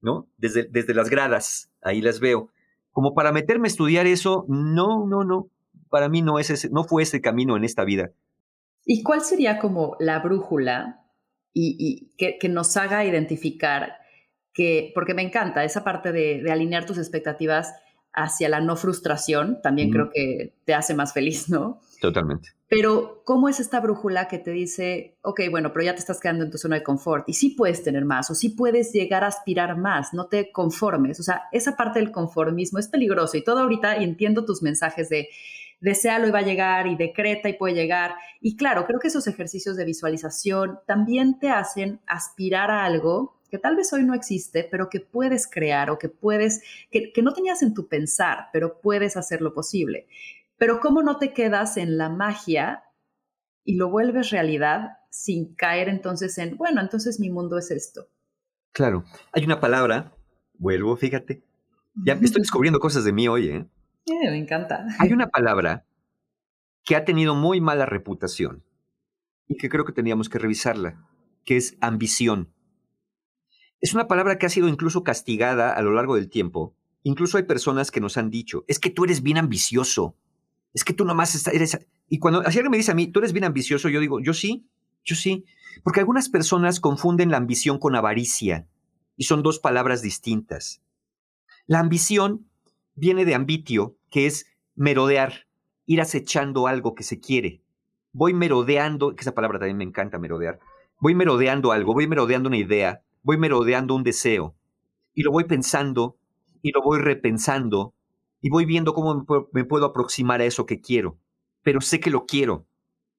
[0.00, 0.28] ¿no?
[0.36, 2.50] Desde, desde las gradas, ahí las veo.
[2.92, 5.48] Como para meterme a estudiar eso, no, no, no.
[5.88, 8.12] Para mí no, es ese, no fue ese camino en esta vida.
[8.84, 11.04] ¿Y cuál sería como la brújula
[11.52, 13.96] y, que, que, nos haga identificar
[14.54, 17.74] que, porque me encanta esa parte de, de alinear tus expectativas
[18.12, 21.80] hacia la no frustración, también creo que te hace más feliz, ¿no?
[22.00, 22.50] Totalmente.
[22.68, 26.44] Pero, ¿cómo es esta brújula que te dice, ok, bueno, pero ya te estás quedando
[26.44, 29.26] en tu zona de confort y sí puedes tener más o sí puedes llegar a
[29.26, 31.18] aspirar más, no te conformes?
[31.20, 35.08] O sea, esa parte del conformismo es peligroso y todo ahorita y entiendo tus mensajes
[35.08, 35.28] de
[35.80, 38.14] desealo y va a llegar y decreta y puede llegar.
[38.40, 43.58] Y claro, creo que esos ejercicios de visualización también te hacen aspirar a algo que
[43.58, 47.62] tal vez hoy no existe, pero que puedes crear o que puedes, que, no tenías
[47.62, 50.06] en tu pensar, pero puedes hacerlo posible.
[50.56, 52.84] Pero ¿cómo no te quedas en la magia
[53.64, 58.08] y lo vuelves realidad sin caer entonces en, bueno, entonces mi mundo es esto?
[58.72, 60.14] Claro, hay una palabra,
[60.54, 61.42] vuelvo, fíjate,
[62.04, 63.66] ya estoy descubriendo cosas de mí hoy, ¿eh?
[64.06, 64.86] me encanta.
[64.98, 65.84] Hay una palabra
[66.84, 68.64] que ha tenido muy mala reputación
[69.46, 71.06] y que creo que teníamos que revisarla,
[71.44, 72.52] que es ambición.
[73.80, 76.74] Es una palabra que ha sido incluso castigada a lo largo del tiempo.
[77.02, 80.16] Incluso hay personas que nos han dicho, es que tú eres bien ambicioso,
[80.74, 81.78] es que tú nomás eres...
[82.08, 84.66] Y cuando alguien me dice a mí, tú eres bien ambicioso, yo digo, yo sí,
[85.04, 85.44] yo sí.
[85.82, 88.68] Porque algunas personas confunden la ambición con avaricia
[89.16, 90.82] y son dos palabras distintas.
[91.66, 92.46] La ambición
[92.94, 95.46] viene de ambitio, que es merodear,
[95.86, 97.62] ir acechando algo que se quiere.
[98.12, 100.58] Voy merodeando, que esa palabra también me encanta, merodear.
[100.98, 104.56] Voy merodeando algo, voy merodeando una idea, voy merodeando un deseo
[105.14, 106.18] y lo voy pensando
[106.62, 107.94] y lo voy repensando
[108.40, 111.18] y voy viendo cómo me puedo aproximar a eso que quiero,
[111.62, 112.66] pero sé que lo quiero.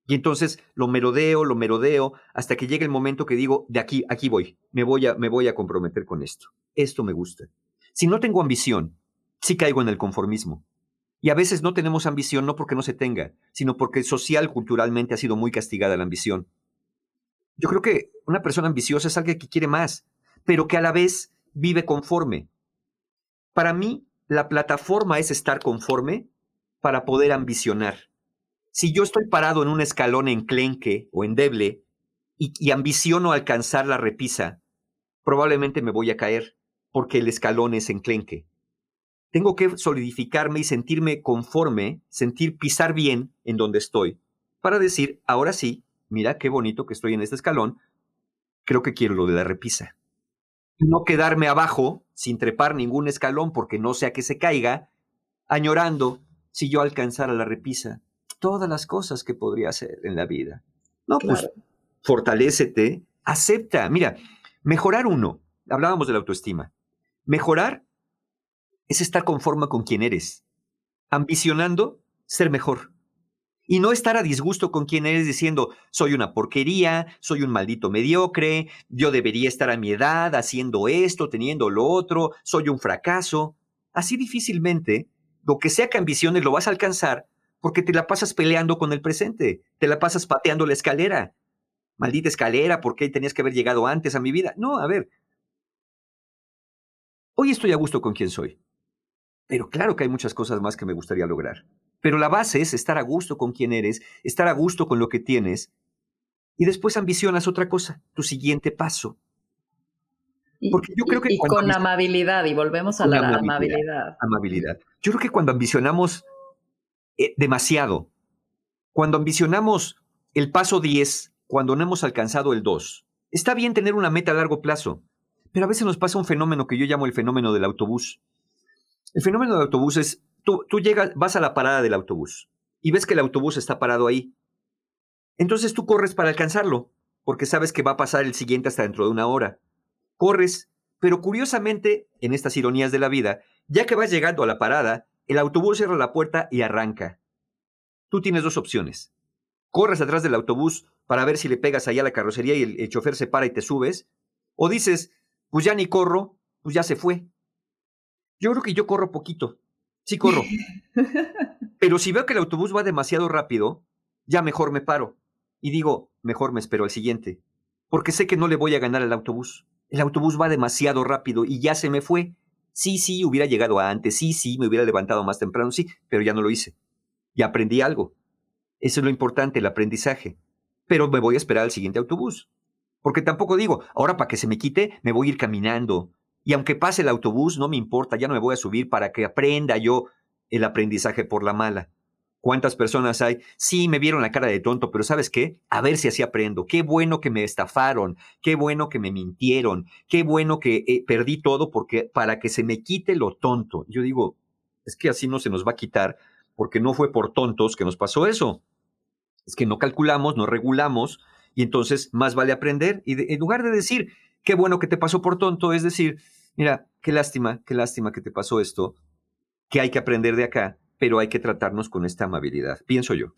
[0.08, 4.04] Y entonces lo merodeo, lo merodeo, hasta que llegue el momento que digo, de aquí,
[4.10, 6.48] aquí voy, me voy a, me voy a comprometer con esto.
[6.76, 7.46] Esto me gusta.
[7.94, 8.98] Si no tengo ambición,
[9.42, 10.66] sí caigo en el conformismo.
[11.22, 15.14] Y a veces no tenemos ambición no porque no se tenga, sino porque social, culturalmente
[15.14, 16.48] ha sido muy castigada la ambición.
[17.62, 20.08] Yo creo que una persona ambiciosa es alguien que quiere más,
[20.46, 22.50] pero que a la vez vive conforme.
[23.54, 26.28] Para mí, la plataforma es estar conforme
[26.80, 28.10] para poder ambicionar.
[28.72, 31.84] Si yo estoy parado en un escalón enclenque o endeble
[32.36, 34.64] y, y ambiciono alcanzar la repisa,
[35.24, 36.58] probablemente me voy a caer
[36.92, 38.48] porque el escalón es enclenque.
[39.30, 44.20] Tengo que solidificarme y sentirme conforme, sentir pisar bien en donde estoy,
[44.62, 47.80] para decir, ahora sí, mira qué bonito que estoy en este escalón,
[48.66, 49.96] creo que quiero lo de la repisa.
[50.78, 54.90] No quedarme abajo sin trepar ningún escalón porque no sea que se caiga,
[55.48, 58.02] añorando si yo alcanzara la repisa,
[58.40, 60.64] todas las cosas que podría hacer en la vida.
[61.08, 61.50] No, pues
[62.04, 63.90] fortalécete, acepta.
[63.90, 64.18] Mira,
[64.64, 65.40] mejorar uno,
[65.70, 66.72] hablábamos de la autoestima.
[67.26, 67.86] Mejorar
[68.88, 70.44] es estar conforme con quien eres,
[71.10, 72.92] ambicionando ser mejor.
[73.68, 77.90] Y no estar a disgusto con quien eres diciendo, soy una porquería, soy un maldito
[77.90, 83.56] mediocre, yo debería estar a mi edad haciendo esto, teniendo lo otro, soy un fracaso.
[83.94, 85.08] Así difícilmente,
[85.44, 87.28] lo que sea que ambiciones lo vas a alcanzar
[87.62, 91.36] porque te la pasas peleando con el presente, te la pasas pateando la escalera.
[91.98, 94.54] Maldita escalera, ¿por qué tenías que haber llegado antes a mi vida?
[94.58, 95.10] No, a ver.
[97.36, 98.60] Hoy estoy a gusto con quien soy.
[99.48, 101.66] Pero claro que hay muchas cosas más que me gustaría lograr.
[102.02, 105.08] Pero la base es estar a gusto con quien eres, estar a gusto con lo
[105.08, 105.72] que tienes,
[106.58, 109.18] y después ambicionas otra cosa, tu siguiente paso.
[110.72, 114.78] Porque yo creo que y, con amabilidad, y volvemos a la amabilidad, amabilidad.
[115.02, 116.24] Yo creo que cuando ambicionamos
[117.18, 118.10] eh, demasiado,
[118.94, 119.96] cuando ambicionamos
[120.36, 124.36] el paso 10, cuando no hemos alcanzado el 2, está bien tener una meta a
[124.36, 125.02] largo plazo,
[125.52, 128.22] pero a veces nos pasa un fenómeno que yo llamo el fenómeno del autobús.
[129.14, 132.50] El fenómeno del autobús es, tú, llegas, vas a la parada del autobús
[132.82, 134.36] y ves que el autobús está parado ahí.
[135.38, 136.92] Entonces tú corres para alcanzarlo,
[137.24, 139.60] porque sabes que va a pasar el siguiente hasta dentro de una hora.
[140.18, 140.70] Corres,
[141.00, 145.08] pero curiosamente, en estas ironías de la vida, ya que vas llegando a la parada,
[145.28, 147.20] el autobús cierra la puerta y arranca.
[148.10, 149.14] Tú tienes dos opciones.
[149.70, 152.80] Corres atrás del autobús para ver si le pegas allá a la carrocería y el,
[152.80, 154.10] el chofer se para y te subes.
[154.56, 155.12] O dices,
[155.50, 157.26] pues ya ni corro, pues ya se fue.
[158.40, 159.61] Yo creo que yo corro poquito.
[160.04, 160.44] Sí corro.
[161.80, 163.84] Pero si veo que el autobús va demasiado rápido,
[164.26, 165.18] ya mejor me paro.
[165.62, 167.40] Y digo, mejor me espero al siguiente.
[167.90, 169.66] Porque sé que no le voy a ganar al autobús.
[169.90, 172.34] El autobús va demasiado rápido y ya se me fue.
[172.74, 174.18] Sí, sí, hubiera llegado antes.
[174.18, 175.72] Sí, sí, me hubiera levantado más temprano.
[175.72, 176.76] Sí, pero ya no lo hice.
[177.34, 178.14] Y aprendí algo.
[178.80, 180.38] Eso es lo importante, el aprendizaje.
[180.88, 182.50] Pero me voy a esperar al siguiente autobús.
[183.02, 186.12] Porque tampoco digo, ahora para que se me quite, me voy a ir caminando.
[186.44, 189.12] Y aunque pase el autobús, no me importa, ya no me voy a subir para
[189.12, 190.06] que aprenda yo
[190.50, 191.90] el aprendizaje por la mala.
[192.42, 193.38] ¿Cuántas personas hay?
[193.56, 195.60] Sí, me vieron la cara de tonto, pero ¿sabes qué?
[195.70, 196.66] A ver si así aprendo.
[196.66, 201.40] Qué bueno que me estafaron, qué bueno que me mintieron, qué bueno que eh, perdí
[201.40, 203.86] todo porque para que se me quite lo tonto.
[203.88, 204.38] Yo digo,
[204.86, 206.18] es que así no se nos va a quitar
[206.56, 208.64] porque no fue por tontos que nos pasó eso.
[209.46, 211.20] Es que no calculamos, no regulamos
[211.54, 214.14] y entonces más vale aprender y en lugar de decir,
[214.44, 216.22] qué bueno que te pasó por tonto, es decir,
[216.56, 218.96] mira, qué lástima, qué lástima que te pasó esto,
[219.70, 223.34] que hay que aprender de acá, pero hay que tratarnos con esta amabilidad, pienso yo.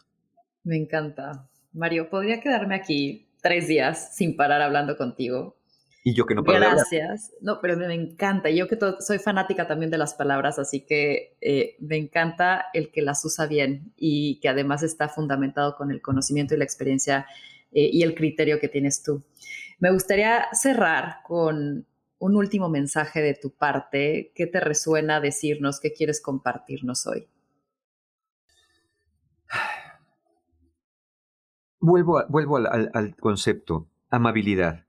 [0.63, 1.49] Me encanta.
[1.73, 5.57] Mario, podría quedarme aquí tres días sin parar hablando contigo.
[6.05, 7.31] Y yo que no paro Gracias.
[7.41, 8.49] No, pero me, encanta.
[8.49, 13.01] Yo que soy fanática también de las palabras, así que eh, me encanta el que
[13.01, 17.25] las usa bien y que además está fundamentado con el conocimiento y la experiencia
[17.71, 19.23] eh, y el criterio que tienes tú.
[19.83, 21.85] Me gustaría cerrar con
[22.17, 24.31] un último mensaje de tu parte.
[24.33, 25.81] ¿Qué te resuena decirnos?
[25.81, 27.27] ¿Qué quieres compartirnos hoy?
[31.81, 32.19] Vuelvo,
[32.55, 34.85] al, concepto, amabilidad.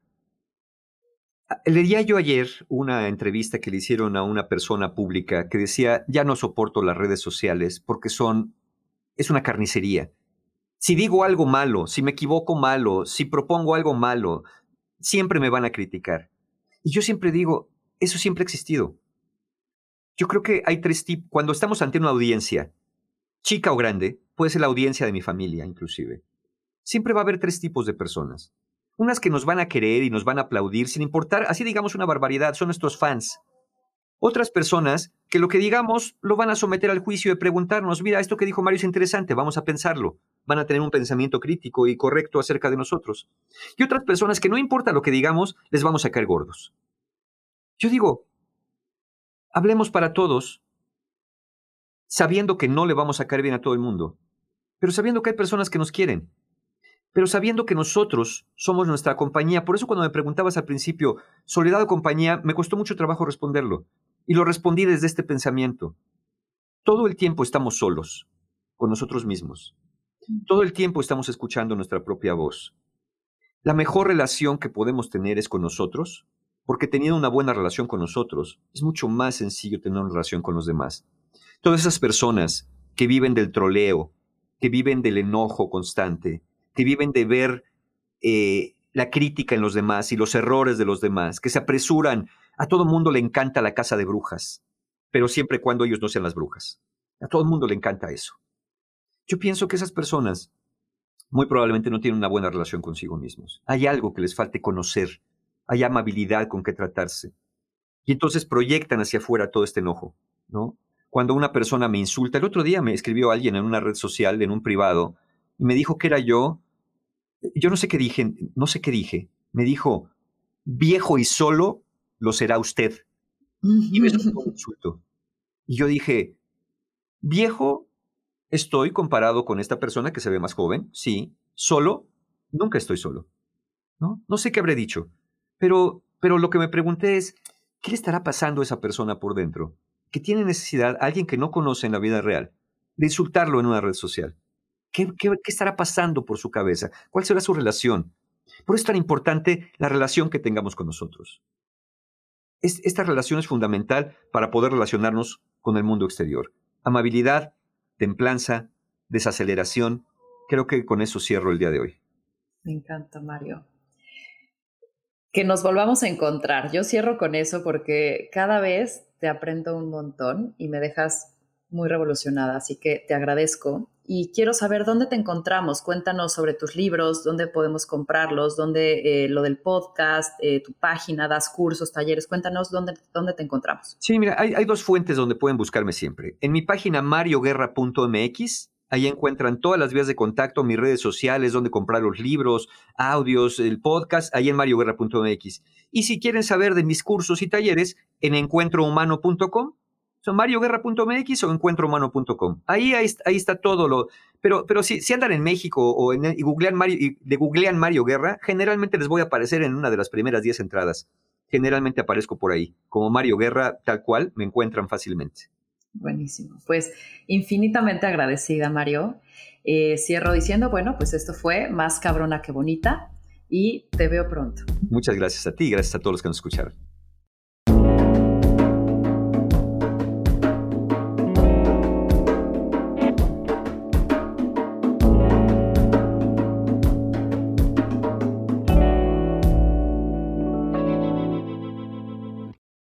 [1.67, 6.23] Leía yo ayer una entrevista que le hicieron a una persona pública que decía, ya
[6.23, 8.55] no soporto las redes sociales porque son,
[9.17, 10.13] es una carnicería.
[10.79, 14.45] Si digo algo malo, si me equivoco malo, si propongo algo malo,
[15.05, 16.31] siempre me van a criticar.
[16.83, 17.69] Y yo siempre digo,
[18.01, 18.97] eso siempre ha existido.
[20.17, 22.73] Yo creo que hay tres tipos, cuando estamos ante una audiencia,
[23.43, 26.23] chica o grande, puede ser la audiencia de mi familia inclusive,
[26.83, 28.53] siempre va a haber tres tipos de personas.
[28.97, 31.95] Unas que nos van a querer y nos van a aplaudir sin importar, así digamos
[31.95, 33.41] una barbaridad, son nuestros fans.
[34.21, 38.21] Otras personas que lo que digamos lo van a someter al juicio de preguntarnos, mira,
[38.21, 40.19] esto que dijo Mario es interesante, vamos a pensarlo.
[40.47, 43.29] Van a tener un pensamiento crítico y correcto acerca de nosotros.
[43.77, 46.73] Y otras personas que no importa lo que digamos, les vamos a caer gordos.
[47.79, 48.27] Yo digo,
[49.51, 50.63] hablemos para todos,
[52.07, 54.17] sabiendo que no le vamos a caer bien a todo el mundo,
[54.79, 56.31] pero sabiendo que hay personas que nos quieren,
[57.15, 59.65] pero sabiendo que nosotros somos nuestra compañía.
[59.65, 63.87] Por eso cuando me preguntabas al principio, soledad o compañía, me costó mucho trabajo responderlo.
[64.27, 65.95] Y lo respondí desde este pensamiento.
[66.83, 68.27] Todo el tiempo estamos solos,
[68.77, 69.77] con nosotros mismos.
[70.47, 72.75] Todo el tiempo estamos escuchando nuestra propia voz.
[73.63, 76.27] La mejor relación que podemos tener es con nosotros,
[76.65, 80.55] porque teniendo una buena relación con nosotros, es mucho más sencillo tener una relación con
[80.55, 81.07] los demás.
[81.61, 84.13] Todas esas personas que viven del troleo,
[84.61, 86.43] que viven del enojo constante,
[86.75, 87.65] que viven de ver
[88.23, 92.29] eh, la crítica en los demás y los errores de los demás, que se apresuran.
[92.57, 94.65] A todo mundo le encanta la casa de brujas,
[95.11, 96.81] pero siempre cuando ellos no sean las brujas.
[97.21, 98.35] A todo el mundo le encanta eso.
[99.27, 100.53] Yo pienso que esas personas
[101.31, 103.63] muy probablemente no tienen una buena relación consigo mismos.
[103.67, 105.21] Hay algo que les falte conocer,
[105.67, 107.33] hay amabilidad con que tratarse.
[108.05, 110.15] Y entonces proyectan hacia afuera todo este enojo,
[110.49, 110.79] ¿no?
[111.11, 114.41] Cuando una persona me insulta, el otro día me escribió alguien en una red social,
[114.43, 115.17] en un privado,
[115.59, 116.61] y me dijo que era yo.
[117.55, 119.29] Yo no sé qué dije, no sé qué dije.
[119.53, 120.11] Me dijo,
[120.65, 121.83] viejo y solo
[122.19, 123.07] lo será usted.
[123.63, 125.01] Y me un insulto.
[125.67, 126.37] Y yo dije,
[127.21, 127.89] viejo
[128.55, 131.35] estoy comparado con esta persona que se ve más joven, sí.
[131.55, 132.07] Solo,
[132.53, 133.27] nunca estoy solo.
[133.99, 134.23] ¿No?
[134.29, 135.09] No sé qué habré dicho.
[135.59, 137.35] Pero, pero lo que me pregunté es,
[137.81, 139.75] ¿qué le estará pasando a esa persona por dentro?
[140.13, 142.53] Que tiene necesidad, alguien que no conoce en la vida real,
[142.97, 144.37] de insultarlo en una red social.
[144.93, 145.13] ¿Qué,
[145.47, 146.93] estará pasando por su cabeza?
[147.11, 148.15] ¿Cuál será su relación?
[148.65, 151.43] Por eso es tan importante la relación que tengamos con nosotros.
[152.61, 156.53] esta relación es fundamental para poder relacionarnos con el mundo exterior.
[156.85, 157.54] Amabilidad,
[157.97, 158.71] templanza,
[159.09, 160.07] desaceleración.
[160.49, 162.01] Creo que con eso cierro el día de hoy.
[162.63, 163.65] Me encanta, Mario.
[165.33, 166.71] Que nos volvamos a encontrar.
[166.73, 171.35] Yo cierro con eso porque cada vez te aprendo un montón y me dejas
[171.71, 175.81] muy revolucionada, así que te agradezco y quiero saber dónde te encontramos.
[175.83, 181.27] Cuéntanos sobre tus libros, dónde podemos comprarlos, dónde eh, lo del podcast, eh, tu página,
[181.27, 182.27] das cursos, talleres.
[182.27, 183.97] Cuéntanos dónde, dónde te encontramos.
[183.99, 186.37] Sí, mira, hay, hay, dos fuentes donde pueden buscarme siempre.
[186.43, 191.71] En mi página marioguerra.mx, ahí encuentran todas las vías de contacto, mis redes sociales, dónde
[191.71, 195.63] comprar los libros, audios, el podcast, ahí en marioguerra.mx.
[195.91, 199.73] Y si quieren saber de mis cursos y talleres, en encuentrohumano.com
[200.25, 202.63] son marioguerra.mx o encuentrohumano.com.
[202.67, 204.09] Ahí, ahí, ahí, está todo lo...
[204.41, 207.77] Pero, pero si, si andan en México o en, y, googlean Mario, y de googlean
[207.77, 211.11] Mario Guerra, generalmente les voy a aparecer en una de las primeras 10 entradas.
[211.49, 212.75] Generalmente aparezco por ahí.
[212.89, 215.43] Como Mario Guerra, tal cual, me encuentran fácilmente.
[215.93, 216.59] Buenísimo.
[216.67, 216.95] Pues
[217.27, 219.21] infinitamente agradecida, Mario.
[219.63, 223.11] Eh, cierro diciendo, bueno, pues esto fue más cabrona que bonita
[223.51, 224.63] y te veo pronto.
[224.89, 226.73] Muchas gracias a ti y gracias a todos los que nos escucharon.